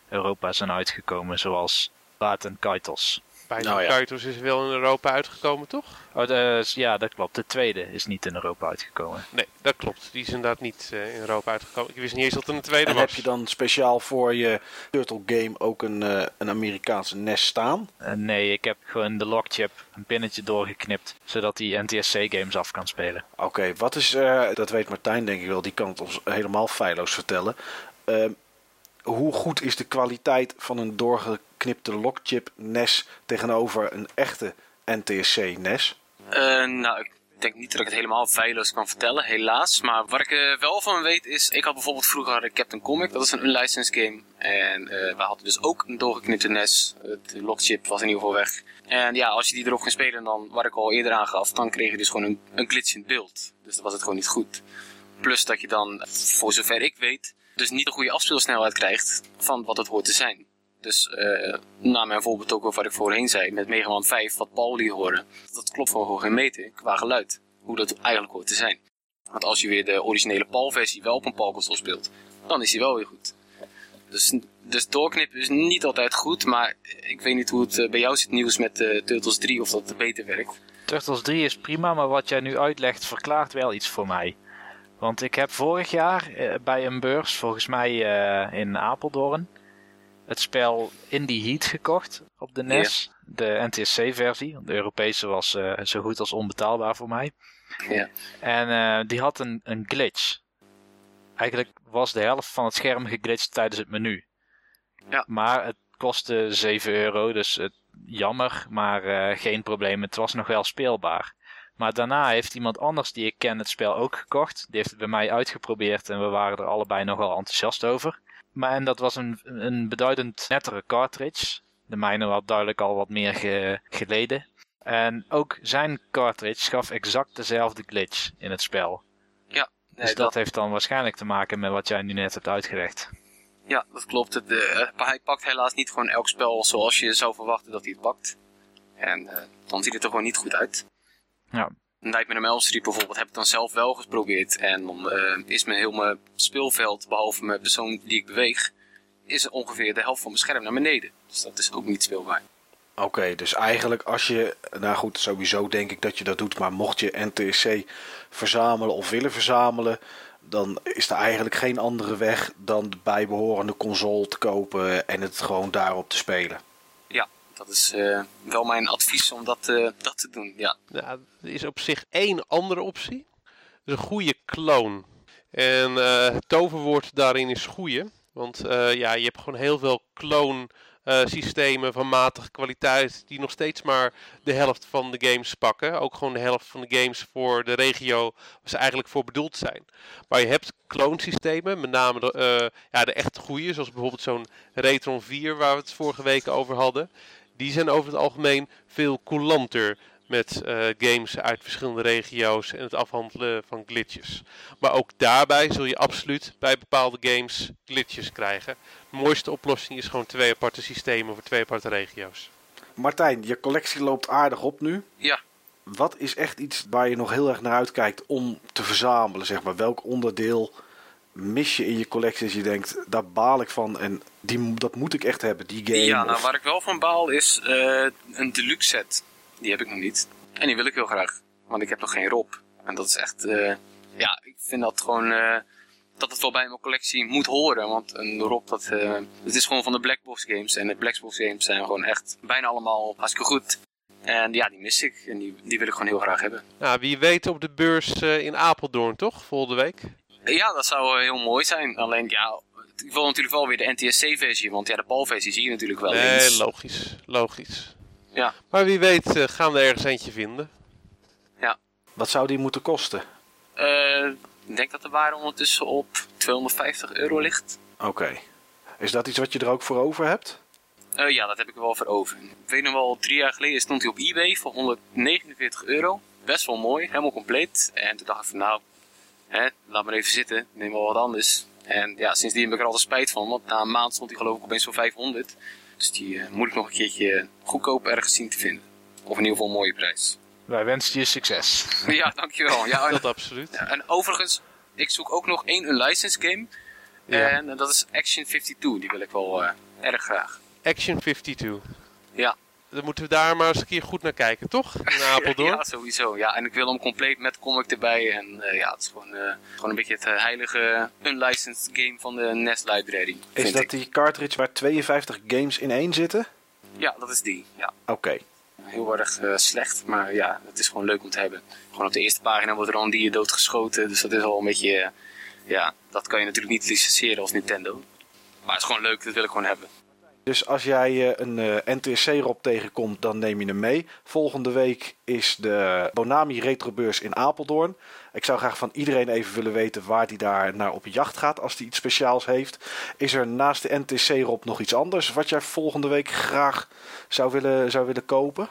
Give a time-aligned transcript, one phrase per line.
[0.09, 1.39] Europa zijn uitgekomen.
[1.39, 3.21] Zoals Baat en Kaitos.
[3.47, 3.99] Bij nou, ja.
[3.99, 5.85] is wel in Europa uitgekomen, toch?
[6.13, 7.35] Oh, de, ja, dat klopt.
[7.35, 9.25] De tweede is niet in Europa uitgekomen.
[9.31, 10.09] Nee, dat klopt.
[10.13, 11.91] Die is inderdaad niet uh, in Europa uitgekomen.
[11.95, 13.03] Ik wist niet eens dat er een tweede en was.
[13.03, 17.89] heb je dan speciaal voor je Turtle game ook een, uh, een Amerikaanse NES staan?
[18.01, 22.71] Uh, nee, ik heb gewoon de lockchip een pinnetje doorgeknipt, zodat hij NTSC games af
[22.71, 23.25] kan spelen.
[23.33, 24.11] Oké, okay, wat is,
[24.55, 27.57] dat weet Martijn denk ik wel, die kan het ons helemaal feilloos vertellen.
[29.07, 36.01] Hoe goed is de kwaliteit van een doorgeknipte lockchip NES tegenover een echte NTSC NES?
[36.31, 39.81] Uh, nou, ik denk niet dat ik het helemaal feilloos kan vertellen, helaas.
[39.81, 43.23] Maar wat ik uh, wel van weet is, ik had bijvoorbeeld vroeger Captain Comic, dat
[43.23, 44.23] is een unlicensed game.
[44.38, 46.95] En uh, we hadden dus ook een doorgeknipte NES.
[47.03, 48.62] De lockchip was in ieder geval weg.
[48.87, 51.71] En ja, als je die erop ging spelen, dan, wat ik al eerder aangaf, dan
[51.71, 53.53] kreeg je dus gewoon een, een in beeld.
[53.64, 54.62] Dus dan was het gewoon niet goed.
[55.21, 59.64] Plus dat je dan, voor zover ik weet, dus niet een goede afspeelsnelheid krijgt van
[59.64, 60.47] wat het hoort te zijn.
[60.81, 64.53] Dus uh, na mijn voorbeeld ook wat ik voorheen zei met Mega Man 5, wat
[64.55, 68.55] Paul liet horen, dat klopt voor geen meter qua geluid, hoe dat eigenlijk hoort te
[68.55, 68.79] zijn.
[69.31, 72.11] Want als je weer de originele PAL-versie wel op een PAL-console speelt,
[72.47, 73.35] dan is die wel weer goed.
[74.09, 78.01] Dus, dus doorknippen is niet altijd goed, maar ik weet niet hoe het eh, bij
[78.01, 80.61] jou zit nieuws met uh, Turtles 3 of dat beter werkt.
[80.85, 84.37] Turtles 3 is prima, maar wat jij nu uitlegt verklaart wel iets voor mij.
[84.99, 89.49] Want ik heb vorig jaar eh, bij een beurs, volgens mij uh, in Apeldoorn,
[90.27, 93.11] het spel Indie Heat gekocht op de NES.
[93.25, 94.59] De NTSC-versie.
[94.63, 97.33] De Europese was uh, zo goed als onbetaalbaar voor mij.
[97.89, 98.09] Ja.
[98.41, 100.39] En die had een, een glitch.
[101.37, 104.25] Eigenlijk was de helft van het scherm geglitcht tijdens het menu.
[105.11, 105.25] Ja.
[105.27, 107.61] Maar het kostte 7 euro, dus
[108.05, 110.03] jammer, maar geen probleem.
[110.03, 111.35] Het was nog wel speelbaar.
[111.77, 114.67] Maar daarna heeft iemand anders die ik ken het spel ook gekocht.
[114.67, 118.19] Die heeft het bij mij uitgeprobeerd en we waren er allebei nogal enthousiast over.
[118.53, 121.61] Maar en dat was een, een beduidend nettere cartridge.
[121.87, 124.47] De mijne had duidelijk al wat meer ge, geleden.
[124.79, 129.03] En ook zijn cartridge gaf exact dezelfde glitch in het spel.
[129.49, 129.69] Ja.
[129.89, 132.49] Nee, dus dat, dat, heeft dan waarschijnlijk te maken met wat jij nu net hebt
[132.49, 133.11] uitgelegd.
[133.67, 134.35] Ja, dat klopt.
[134.35, 137.93] Het, uh, hij pakt helaas niet gewoon elk spel zoals je zou verwachten dat hij
[137.93, 138.37] het pakt.
[138.95, 139.33] En uh,
[139.67, 140.87] dan ziet het er gewoon niet goed uit.
[141.51, 141.71] Ja.
[142.01, 144.57] Nightmare on Elm Street bijvoorbeeld heb ik dan zelf wel geprobeerd.
[144.57, 148.73] En dan uh, is mijn heel mijn speelveld, behalve mijn persoon die ik beweeg,
[149.25, 151.11] is ongeveer de helft van mijn scherm naar beneden.
[151.27, 152.43] Dus dat is ook niet speelbaar.
[152.95, 156.59] Oké, okay, dus eigenlijk als je, nou goed, sowieso denk ik dat je dat doet,
[156.59, 157.91] maar mocht je NTSC
[158.31, 159.99] verzamelen of willen verzamelen,
[160.41, 165.41] dan is er eigenlijk geen andere weg dan de bijbehorende console te kopen en het
[165.41, 166.61] gewoon daarop te spelen.
[167.57, 170.77] Dat is uh, wel mijn advies om dat, uh, dat te doen, ja.
[170.88, 171.19] ja.
[171.42, 173.27] Er is op zich één andere optie.
[173.85, 175.03] Dat een goede clone.
[175.51, 178.11] En uh, het toverwoord daarin is goede.
[178.33, 178.62] Want
[178.95, 180.69] ja, je hebt gewoon heel veel clone
[181.25, 186.01] systemen van matige kwaliteit die nog steeds maar de helft van de games pakken.
[186.01, 189.57] Ook gewoon de helft van de games voor de regio waar ze eigenlijk voor bedoeld
[189.57, 189.85] zijn.
[190.29, 194.47] Maar je hebt clone systemen, met name de, ja, de echt goede, zoals bijvoorbeeld zo'n
[194.75, 197.11] Retron 4 waar we het vorige week over hadden
[197.57, 202.95] die zijn over het algemeen veel coulanter met uh, games uit verschillende regio's en het
[202.95, 204.43] afhandelen van glitches.
[204.78, 208.76] Maar ook daarbij zul je absoluut bij bepaalde games glitches krijgen.
[209.11, 212.51] De mooiste oplossing is gewoon twee aparte systemen voor twee aparte regio's.
[212.95, 215.03] Martijn, je collectie loopt aardig op nu.
[215.16, 215.41] Ja.
[215.83, 219.47] Wat is echt iets waar je nog heel erg naar uitkijkt om te verzamelen?
[219.47, 219.76] Zeg maar?
[219.76, 220.72] Welk onderdeel
[221.37, 224.97] mis je in je collectie als je denkt, daar baal ik van en die, dat
[224.97, 225.99] moet ik echt hebben, die game?
[225.99, 229.22] Ja, nou waar ik wel van baal is uh, een deluxe set.
[229.59, 230.28] Die heb ik nog niet.
[230.53, 232.53] En die wil ik heel graag, want ik heb nog geen Rob.
[232.84, 233.74] En dat is echt, uh,
[234.16, 235.57] ja, ik vind dat gewoon, uh,
[236.18, 237.89] dat het wel bij mijn collectie moet horen.
[237.89, 238.84] Want een Rob, dat,
[239.45, 240.76] het is gewoon van de Blackbox games.
[240.76, 243.78] En de Blackbox games zijn gewoon echt bijna allemaal hartstikke goed.
[244.26, 246.62] En ja, die mis ik en die, die wil ik gewoon heel graag hebben.
[246.78, 249.45] Nou, wie weet op de beurs eh, in Apeldoorn, toch?
[249.45, 250.03] Volgende week.
[250.55, 251.97] Ja, dat zou eh, heel mooi zijn.
[251.97, 252.61] Alleen ja,
[253.05, 256.12] ik wil natuurlijk wel weer de NTSC-versie, want ja, de PAL-versie zie je natuurlijk wel
[256.12, 256.59] Nee, eens.
[256.59, 257.16] logisch.
[257.26, 257.94] Logisch.
[258.32, 258.55] Ja.
[258.70, 260.70] Maar wie weet eh, gaan we ergens eentje vinden.
[262.14, 263.22] Wat zou die moeten kosten?
[263.74, 264.26] Eh,
[264.66, 267.78] ik denk dat de waarde ondertussen op 250 euro ligt.
[268.01, 268.38] Oké.
[268.99, 270.61] Is dat iets wat je er ook voor over hebt?
[271.14, 272.36] Eh, ja, dat heb ik er wel voor over.
[272.36, 276.20] Ik weet nog wel, drie jaar geleden stond hij op eBay voor 149 euro.
[276.44, 277.90] Best wel mooi, helemaal compleet.
[277.94, 278.80] En toen dacht ik van nou,
[279.49, 281.66] hè, laat maar even zitten, neem wel wat anders.
[281.84, 284.38] En ja, sindsdien heb ik er altijd spijt van, want na een maand stond hij
[284.38, 285.57] geloof ik opeens voor 500.
[285.97, 288.82] Dus die eh, moet ik nog een keertje goedkoop ergens zien te vinden.
[289.22, 290.38] Of in ieder geval een mooie prijs.
[290.64, 291.86] Wij wensen je succes.
[292.07, 292.86] ja, dankjewel.
[292.86, 293.68] Ja, en, Dat absoluut.
[293.72, 294.61] ja, en overigens,
[294.94, 296.66] ik zoek ook nog één unlicensed game.
[297.24, 297.49] Ja.
[297.49, 299.70] En dat is Action 52, die wil ik wel eh,
[300.01, 300.61] erg graag.
[300.82, 301.80] Action 52.
[302.32, 302.57] Ja.
[302.97, 304.94] Dan moeten we daar maar eens een keer goed naar kijken, toch?
[304.94, 305.70] In Apeldoorn.
[305.76, 306.36] Ja, sowieso.
[306.36, 308.30] Ja, en ik wil hem compleet met comic erbij.
[308.32, 312.16] En eh, ja, het is gewoon, eh, gewoon een beetje het eh, heilige unlicensed game
[312.18, 313.36] van de NES library.
[313.53, 313.90] Is dat ik.
[313.90, 316.47] die cartridge waar 52 games in één zitten?
[316.97, 317.64] Ja, dat is die.
[317.76, 317.92] Ja.
[318.07, 318.38] Oké.
[318.82, 321.62] Heel erg eh, slecht, maar ja, het is gewoon leuk om te hebben.
[321.90, 324.09] Gewoon op de eerste pagina wordt er al een dier doodgeschoten.
[324.09, 325.12] Dus dat is al een beetje,
[325.64, 328.03] ja, dat kan je natuurlijk niet licenseren als Nintendo.
[328.64, 329.88] Maar het is gewoon leuk, dat wil ik gewoon hebben.
[330.47, 334.07] Dus als jij eh, een eh, NTSC-rob tegenkomt, dan neem je hem mee.
[334.24, 337.97] Volgende week is de Bonami Retrobeurs in Apeldoorn.
[338.32, 341.61] Ik zou graag van iedereen even willen weten waar hij daar naar op jacht gaat
[341.61, 342.78] als hij iets speciaals heeft.
[343.16, 346.88] Is er naast de NTC-rob nog iets anders wat jij volgende week graag
[347.28, 348.68] zou willen, zou willen kopen?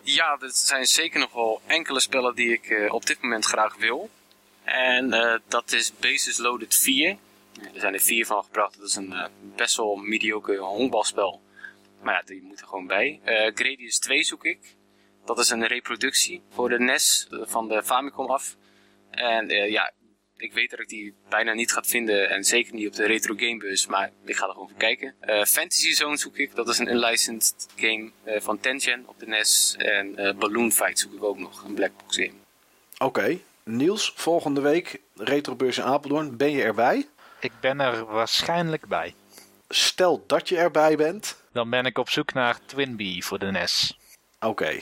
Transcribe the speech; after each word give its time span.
Ja, 0.00 0.36
er 0.40 0.50
zijn 0.52 0.86
zeker 0.86 1.20
nog 1.20 1.32
wel 1.32 1.60
enkele 1.66 2.00
spellen 2.00 2.34
die 2.34 2.52
ik 2.52 2.66
eh, 2.66 2.94
op 2.94 3.06
dit 3.06 3.22
moment 3.22 3.44
graag 3.44 3.76
wil. 3.76 4.10
En 4.64 5.40
dat 5.48 5.72
is 5.72 5.92
Basis 6.00 6.38
Loaded 6.38 6.74
4. 6.74 7.16
Er 7.74 7.80
zijn 7.80 7.94
er 7.94 8.00
vier 8.00 8.26
van 8.26 8.44
gebracht. 8.44 8.78
Dat 8.78 8.88
is 8.88 8.94
een 8.94 9.12
eh, 9.12 9.26
best 9.56 9.76
wel 9.76 9.96
mediocre 9.96 10.58
honkbalspel. 10.58 11.42
Maar 12.02 12.14
ja, 12.14 12.22
die 12.24 12.42
moet 12.42 12.60
er 12.60 12.66
gewoon 12.66 12.86
bij. 12.86 13.20
Eh 13.24 13.54
Gradius 13.54 13.98
2 13.98 14.22
zoek 14.22 14.44
ik. 14.44 14.76
Dat 15.24 15.38
is 15.38 15.50
een 15.50 15.66
reproductie 15.66 16.42
voor 16.48 16.68
de 16.68 16.78
NES 16.78 17.26
van 17.30 17.68
de 17.68 17.82
Famicom 17.82 18.26
af. 18.26 18.56
En 19.10 19.48
eh, 19.48 19.70
ja, 19.70 19.92
ik 20.36 20.52
weet 20.52 20.70
dat 20.70 20.80
ik 20.80 20.88
die 20.88 21.14
bijna 21.28 21.52
niet 21.52 21.72
ga 21.72 21.82
vinden. 21.82 22.30
En 22.30 22.44
zeker 22.44 22.74
niet 22.74 22.86
op 22.88 22.94
de 22.94 23.06
Retro 23.06 23.34
Gamebus. 23.36 23.86
Maar 23.86 24.12
ik 24.24 24.36
ga 24.36 24.46
er 24.46 24.52
gewoon 24.52 24.68
voor 24.68 24.78
kijken. 24.78 25.14
Fantasy 25.46 25.92
Zone 25.92 26.16
zoek 26.16 26.36
ik. 26.36 26.54
Dat 26.54 26.68
is 26.68 26.78
een 26.78 26.88
unlicensed 26.90 27.68
game 27.76 28.10
van 28.24 28.60
Tengen 28.60 29.04
op 29.06 29.18
de 29.18 29.26
NES. 29.26 29.74
En 29.78 30.36
Balloon 30.38 30.72
Fight 30.72 30.98
zoek 30.98 31.12
ik 31.12 31.22
ook 31.22 31.38
nog. 31.38 31.64
Een 31.64 31.74
blackbox 31.74 32.16
game. 32.16 32.32
Oké. 32.98 33.38
Niels, 33.68 34.12
volgende 34.16 34.60
week 34.60 35.00
Retrobeurs 35.14 35.78
in 35.78 35.84
Apeldoorn. 35.84 36.36
Ben 36.36 36.50
je 36.50 36.62
erbij? 36.62 37.06
Ik 37.40 37.52
ben 37.60 37.80
er 37.80 38.04
waarschijnlijk 38.04 38.86
bij. 38.86 39.14
Stel 39.68 40.24
dat 40.26 40.48
je 40.48 40.56
erbij 40.56 40.96
bent. 40.96 41.42
Dan 41.52 41.70
ben 41.70 41.86
ik 41.86 41.98
op 41.98 42.10
zoek 42.10 42.32
naar 42.32 42.58
Twinbee 42.66 43.24
voor 43.24 43.38
de 43.38 43.50
NES. 43.50 43.98
Oké. 44.40 44.80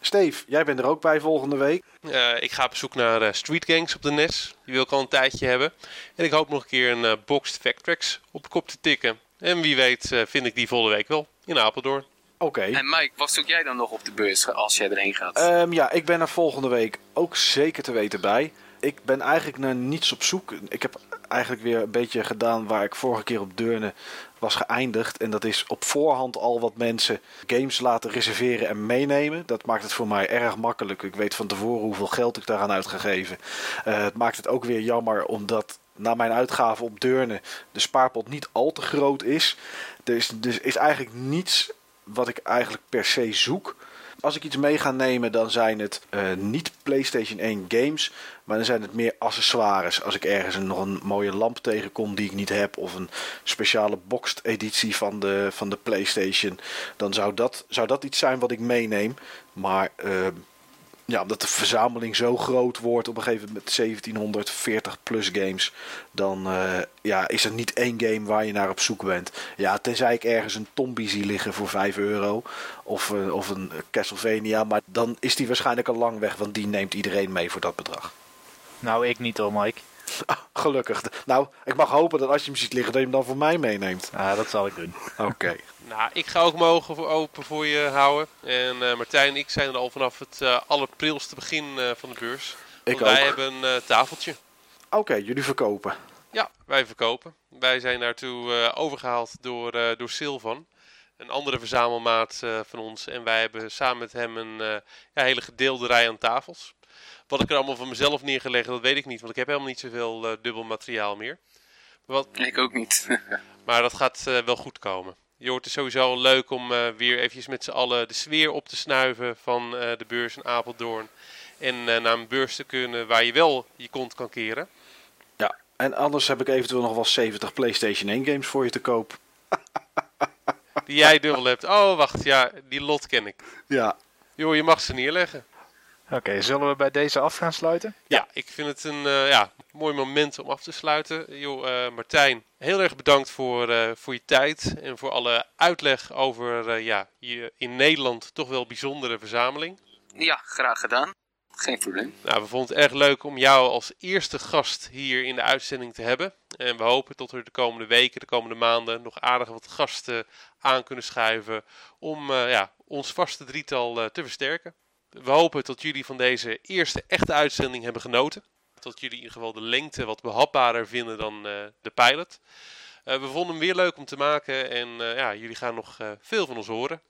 Steve, 0.00 0.44
jij 0.46 0.64
bent 0.64 0.78
er 0.78 0.86
ook 0.86 1.00
bij 1.00 1.20
volgende 1.20 1.56
week. 1.56 1.82
Eh, 2.00 2.42
ik 2.42 2.52
ga 2.52 2.64
op 2.64 2.76
zoek 2.76 2.94
naar 2.94 3.22
eh, 3.22 3.32
Street 3.32 3.64
Gangs 3.64 3.94
op 3.94 4.02
de 4.02 4.10
NES. 4.10 4.54
Die 4.64 4.74
wil 4.74 4.82
ik 4.82 4.90
al 4.90 5.00
een 5.00 5.08
tijdje 5.08 5.46
hebben. 5.46 5.72
En 6.14 6.24
ik 6.24 6.30
hoop 6.30 6.48
nog 6.48 6.62
een 6.62 6.68
keer 6.68 6.90
een 6.90 7.04
eh, 7.04 7.12
Boxed 7.26 7.60
Factracks 7.60 8.20
op 8.30 8.42
de 8.42 8.48
kop 8.48 8.68
te 8.68 8.76
tikken. 8.80 9.18
En 9.38 9.60
wie 9.60 9.76
weet 9.76 10.12
eh, 10.12 10.22
vind 10.26 10.46
ik 10.46 10.54
die 10.54 10.68
volgende 10.68 10.96
week 10.96 11.08
wel 11.08 11.28
in 11.44 11.58
Apeldoorn. 11.58 12.04
Oké. 12.38 12.60
En 12.62 12.88
Mike, 12.88 13.10
wat 13.16 13.30
zoek 13.30 13.46
jij 13.46 13.62
dan 13.62 13.76
nog 13.76 13.90
op 13.90 14.04
de 14.04 14.12
beurs 14.12 14.48
als 14.48 14.76
jij 14.76 14.90
erheen 14.90 15.14
gaat? 15.14 15.36
Ehm, 15.36 15.72
ja, 15.72 15.90
ik 15.90 16.04
ben 16.04 16.20
er 16.20 16.28
volgende 16.28 16.68
week 16.68 16.98
ook 17.12 17.36
zeker 17.36 17.82
te 17.82 17.92
weten 17.92 18.20
bij. 18.20 18.52
Ik 18.80 19.04
ben 19.04 19.20
eigenlijk 19.20 19.58
naar 19.58 19.74
niets 19.74 20.12
op 20.12 20.22
zoek. 20.22 20.52
Ik 20.68 20.82
heb 20.82 21.00
eigenlijk 21.28 21.62
weer 21.62 21.82
een 21.82 21.90
beetje 21.90 22.24
gedaan 22.24 22.66
waar 22.66 22.84
ik 22.84 22.94
vorige 22.94 23.22
keer 23.22 23.40
op 23.40 23.56
Deurne 23.56 23.92
was 24.38 24.54
geëindigd. 24.54 25.16
En 25.16 25.30
dat 25.30 25.44
is 25.44 25.64
op 25.66 25.84
voorhand 25.84 26.36
al 26.36 26.60
wat 26.60 26.76
mensen 26.76 27.20
games 27.46 27.80
laten 27.80 28.10
reserveren 28.10 28.68
en 28.68 28.86
meenemen. 28.86 29.42
Dat 29.46 29.66
maakt 29.66 29.82
het 29.82 29.92
voor 29.92 30.08
mij 30.08 30.28
erg 30.28 30.56
makkelijk. 30.56 31.02
Ik 31.02 31.16
weet 31.16 31.34
van 31.34 31.46
tevoren 31.46 31.82
hoeveel 31.82 32.06
geld 32.06 32.36
ik 32.36 32.46
daaraan 32.46 32.70
uitgegeven. 32.70 33.38
Eh 33.84 34.02
het 34.02 34.16
maakt 34.16 34.36
het 34.36 34.48
ook 34.48 34.64
weer 34.64 34.80
jammer 34.80 35.24
omdat 35.24 35.78
na 35.96 36.14
mijn 36.14 36.32
uitgaven 36.32 36.84
op 36.84 37.00
Deurne 37.00 37.40
de 37.72 37.80
spaarpot 37.80 38.28
niet 38.28 38.48
al 38.52 38.72
te 38.72 38.82
groot 38.82 39.22
is. 39.22 39.56
Er 40.04 40.16
is, 40.16 40.30
dus 40.34 40.58
is 40.58 40.76
eigenlijk 40.76 41.14
niets 41.14 41.72
wat 42.04 42.28
ik 42.28 42.38
eigenlijk 42.38 42.82
per 42.88 43.04
se 43.04 43.32
zoek. 43.32 43.76
Als 44.20 44.36
ik 44.36 44.44
iets 44.44 44.56
mee 44.56 44.78
ga 44.78 44.90
nemen, 44.90 45.32
dan 45.32 45.50
zijn 45.50 45.78
het 45.78 46.02
eh, 46.08 46.32
niet 46.34 46.70
PlayStation 46.82 47.38
1 47.38 47.64
games, 47.68 48.12
maar 48.44 48.56
dan 48.56 48.66
zijn 48.66 48.82
het 48.82 48.94
meer 48.94 49.14
accessoires. 49.18 50.02
Als 50.02 50.14
ik 50.14 50.24
ergens 50.24 50.54
een, 50.54 50.66
nog 50.66 50.78
een 50.78 51.00
mooie 51.02 51.36
lamp 51.36 51.58
tegenkom 51.58 52.14
die 52.14 52.26
ik 52.26 52.34
niet 52.34 52.48
heb, 52.48 52.76
of 52.76 52.94
een 52.94 53.10
speciale 53.42 53.98
boxed 54.06 54.44
editie 54.44 54.96
van 54.96 55.20
de, 55.20 55.48
van 55.50 55.68
de 55.68 55.78
PlayStation, 55.82 56.58
dan 56.96 57.14
zou 57.14 57.34
dat, 57.34 57.64
zou 57.68 57.86
dat 57.86 58.04
iets 58.04 58.18
zijn 58.18 58.38
wat 58.38 58.50
ik 58.50 58.60
meeneem. 58.60 59.14
Maar 59.52 59.90
eh, 59.96 60.26
ja, 61.10 61.22
omdat 61.22 61.40
de 61.40 61.46
verzameling 61.46 62.16
zo 62.16 62.36
groot 62.36 62.78
wordt 62.78 63.08
op 63.08 63.16
een 63.16 63.22
gegeven 63.22 63.46
moment 63.46 63.64
met 63.64 63.76
1740 63.76 64.98
plus 65.02 65.30
games, 65.32 65.72
dan 66.10 66.46
eh, 66.46 66.78
ja, 67.02 67.28
is 67.28 67.44
er 67.44 67.52
niet 67.52 67.72
één 67.72 68.00
game 68.00 68.22
waar 68.22 68.44
je 68.44 68.52
naar 68.52 68.70
op 68.70 68.80
zoek 68.80 69.04
bent. 69.04 69.32
Ja, 69.56 69.78
tenzij 69.78 70.14
ik 70.14 70.24
ergens 70.24 70.54
een 70.54 70.66
Tombi 70.74 71.08
zie 71.08 71.24
liggen 71.24 71.52
voor 71.52 71.68
5 71.68 71.96
euro 71.96 72.42
of, 72.84 73.12
eh, 73.12 73.34
of 73.34 73.48
een 73.48 73.72
Castlevania, 73.90 74.64
maar 74.64 74.80
dan 74.84 75.16
is 75.20 75.36
die 75.36 75.46
waarschijnlijk 75.46 75.88
al 75.88 75.96
lang 75.96 76.18
weg, 76.18 76.36
want 76.36 76.54
die 76.54 76.66
neemt 76.66 76.94
iedereen 76.94 77.32
mee 77.32 77.50
voor 77.50 77.60
dat 77.60 77.76
bedrag. 77.76 78.12
Nou, 78.78 79.06
ik 79.06 79.18
niet 79.18 79.38
hoor, 79.38 79.52
Mike. 79.52 79.80
Ah, 80.26 80.36
gelukkig. 80.52 81.02
Nou, 81.26 81.46
ik 81.64 81.76
mag 81.76 81.90
hopen 81.90 82.18
dat 82.18 82.28
als 82.28 82.40
je 82.44 82.50
hem 82.50 82.60
ziet 82.60 82.72
liggen, 82.72 82.92
dat 82.92 83.00
je 83.02 83.08
hem 83.08 83.16
dan 83.16 83.24
voor 83.26 83.36
mij 83.36 83.58
meeneemt. 83.58 84.10
Ah, 84.14 84.36
dat 84.36 84.48
zal 84.50 84.66
ik 84.66 84.74
doen. 84.74 84.94
Oké. 85.30 85.56
Nou, 85.88 86.10
ik 86.12 86.26
ga 86.26 86.40
ook 86.40 86.54
mogen 86.56 86.94
voor 86.94 87.08
open 87.08 87.42
voor 87.42 87.66
je 87.66 87.86
houden. 87.92 88.26
En 88.40 88.90
eh, 88.90 88.96
Martijn 88.96 89.28
en 89.28 89.36
ik 89.36 89.50
zijn 89.50 89.68
er 89.68 89.76
al 89.76 89.90
vanaf 89.90 90.18
het 90.18 90.40
eh 90.40 90.60
allerprilste 90.66 91.34
begin 91.34 91.78
eh, 91.78 91.90
van 91.96 92.08
de 92.08 92.16
beurs. 92.18 92.56
Ik 92.84 92.98
Want 92.98 93.12
wij 93.12 93.20
ook. 93.20 93.26
hebben 93.36 93.52
een 93.52 93.64
eh, 93.76 93.82
tafeltje. 93.86 94.34
Oké, 94.90 95.14
jullie 95.14 95.44
verkopen. 95.44 95.94
Ja, 96.32 96.50
wij 96.66 96.86
verkopen. 96.86 97.34
Wij 97.48 97.80
zijn 97.80 98.00
daartoe 98.00 98.52
eh, 98.52 98.72
overgehaald 98.82 99.32
door, 99.40 99.72
eh, 99.72 99.96
door 99.96 100.10
Silvan. 100.10 100.66
Een 101.16 101.30
andere 101.30 101.58
verzamelmaat 101.58 102.40
eh, 102.44 102.60
van 102.68 102.78
ons. 102.78 103.06
En 103.06 103.24
wij 103.24 103.40
hebben 103.40 103.70
samen 103.70 103.98
met 103.98 104.12
hem 104.12 104.36
een 104.36 104.60
eh, 104.60 104.76
ja, 105.14 105.22
hele 105.22 105.40
gedeelde 105.40 105.86
rij 105.86 106.08
aan 106.08 106.18
tafels. 106.18 106.74
Wat 107.26 107.42
ik 107.42 107.50
er 107.50 107.56
allemaal 107.56 107.76
van 107.76 107.88
mezelf 107.88 108.22
neergelegd, 108.22 108.66
dat 108.66 108.80
weet 108.80 108.96
ik 108.96 109.06
niet. 109.06 109.20
Want 109.20 109.30
ik 109.30 109.38
heb 109.38 109.46
helemaal 109.46 109.68
niet 109.68 109.80
zoveel 109.80 110.28
eh, 110.28 110.36
dubbel 110.42 110.64
materiaal 110.64 111.16
meer. 111.16 111.38
Maar, 112.06 112.16
wat, 112.16 112.28
Ik 112.32 112.58
ook 112.58 112.72
niet. 112.72 113.06
maar 113.66 113.82
dat 113.82 113.94
gaat 113.94 114.24
eh, 114.26 114.38
wel 114.38 114.56
goed 114.56 114.78
komen. 114.78 115.16
Je 115.40 115.50
hoort 115.50 115.64
het 115.64 115.72
sowieso 115.72 116.20
leuk 116.20 116.50
om 116.50 116.72
eh, 116.72 116.88
weer 116.96 117.18
eventjes 117.18 117.46
met 117.46 117.64
z'n 117.64 117.70
allen 117.70 118.08
de 118.08 118.14
sfeer 118.14 118.50
op 118.50 118.68
te 118.68 118.76
snuiven 118.76 119.36
van 119.42 119.76
eh, 119.76 119.96
de 119.98 120.04
beurs 120.06 120.36
in 120.36 120.44
Apeldoorn. 120.44 121.08
En 121.58 121.74
eh, 121.74 122.00
naar 122.00 122.12
een 122.12 122.26
beurs 122.28 122.56
te 122.56 122.64
kunnen 122.64 123.06
waar 123.06 123.24
je 123.24 123.32
wel 123.32 123.66
je 123.76 123.88
kont 123.88 124.14
kan 124.14 124.28
keren. 124.28 124.68
Ja, 125.36 125.56
en 125.76 125.94
anders 125.94 126.28
heb 126.28 126.40
ik 126.40 126.48
eventueel 126.48 126.80
nog 126.80 126.94
wel 126.94 127.04
70 127.04 127.52
PlayStation 127.52 128.10
1 128.10 128.24
games 128.24 128.46
voor 128.46 128.64
je 128.64 128.70
te 128.70 128.80
koop. 128.80 129.18
Die 130.84 130.96
jij 130.96 131.18
dubbel 131.18 131.44
hebt. 131.44 131.64
Oh, 131.64 131.96
wacht, 131.96 132.24
ja, 132.24 132.50
die 132.68 132.80
lot 132.80 133.06
ken 133.06 133.26
ik. 133.26 133.42
Ja, 133.66 133.96
Joh, 134.34 134.54
je 134.54 134.62
mag 134.62 134.80
ze 134.80 134.94
neerleggen. 134.94 135.44
Oké, 136.10 136.42
zullen 136.42 136.68
we 136.68 136.76
bij 136.76 136.90
deze 136.90 137.20
af 137.20 137.36
gaan 137.36 137.52
sluiten? 137.52 137.94
Ja, 138.06 138.26
ik 138.32 138.46
vind 138.46 138.68
het 138.68 138.84
een 138.84 139.02
ja, 139.08 139.52
mooi 139.72 139.94
moment 139.94 140.38
om 140.38 140.50
af 140.50 140.62
te 140.62 140.72
sluiten. 140.72 141.38
Joh, 141.38 141.90
Martijn, 141.94 142.44
heel 142.58 142.82
erg 142.82 142.96
bedankt 142.96 143.30
voor, 143.30 143.96
voor 143.96 144.14
je 144.14 144.24
tijd 144.24 144.74
en 144.80 144.98
voor 144.98 145.10
alle 145.10 145.46
uitleg 145.56 146.12
over 146.12 146.78
ja, 146.80 147.08
je 147.18 147.52
in 147.56 147.76
Nederland 147.76 148.34
toch 148.34 148.48
wel 148.48 148.66
bijzondere 148.66 149.18
verzameling. 149.18 149.80
Ja, 150.14 150.40
graag 150.44 150.80
gedaan. 150.80 151.10
Geen 151.50 151.78
probleem. 151.78 152.14
Nou, 152.22 152.42
we 152.42 152.48
vonden 152.48 152.76
het 152.76 152.84
erg 152.84 152.92
leuk 152.92 153.24
om 153.24 153.38
jou 153.38 153.68
als 153.68 153.92
eerste 153.98 154.38
gast 154.38 154.88
hier 154.88 155.24
in 155.24 155.34
de 155.34 155.42
uitzending 155.42 155.94
te 155.94 156.02
hebben. 156.02 156.34
En 156.56 156.76
we 156.76 156.82
hopen 156.82 157.16
tot 157.16 157.30
we 157.30 157.42
de 157.42 157.50
komende 157.50 157.86
weken, 157.86 158.20
de 158.20 158.26
komende 158.26 158.54
maanden 158.54 159.02
nog 159.02 159.20
aardig 159.20 159.48
wat 159.48 159.68
gasten 159.68 160.26
aan 160.58 160.82
kunnen 160.82 161.04
schuiven 161.04 161.64
om 161.98 162.30
uh, 162.30 162.50
ja, 162.50 162.72
ons 162.84 163.12
vaste 163.12 163.44
drietal 163.44 164.02
uh, 164.02 164.06
te 164.06 164.22
versterken. 164.22 164.74
We 165.10 165.30
hopen 165.30 165.64
dat 165.64 165.82
jullie 165.82 166.04
van 166.04 166.16
deze 166.16 166.58
eerste 166.62 167.04
echte 167.06 167.32
uitzending 167.32 167.84
hebben 167.84 168.02
genoten. 168.02 168.44
Dat 168.80 169.00
jullie 169.00 169.16
in 169.16 169.22
ieder 169.22 169.36
geval 169.36 169.52
de 169.52 169.60
lengte 169.60 170.04
wat 170.04 170.22
behapbaarder 170.22 170.86
vinden 170.86 171.18
dan 171.18 171.34
uh, 171.34 171.64
de 171.80 171.90
pilot. 171.94 172.40
we 173.04 173.28
vonden 173.32 173.48
hem 173.50 173.58
weer 173.58 173.74
leuk 173.74 173.96
om 173.96 174.04
te 174.04 174.16
maken 174.16 174.70
en 174.70 174.88
ja, 174.98 175.34
jullie 175.34 175.56
gaan 175.56 175.74
nog 175.74 175.96
veel 176.20 176.46
van 176.46 176.56
ons 176.56 176.66
horen. 176.66 177.02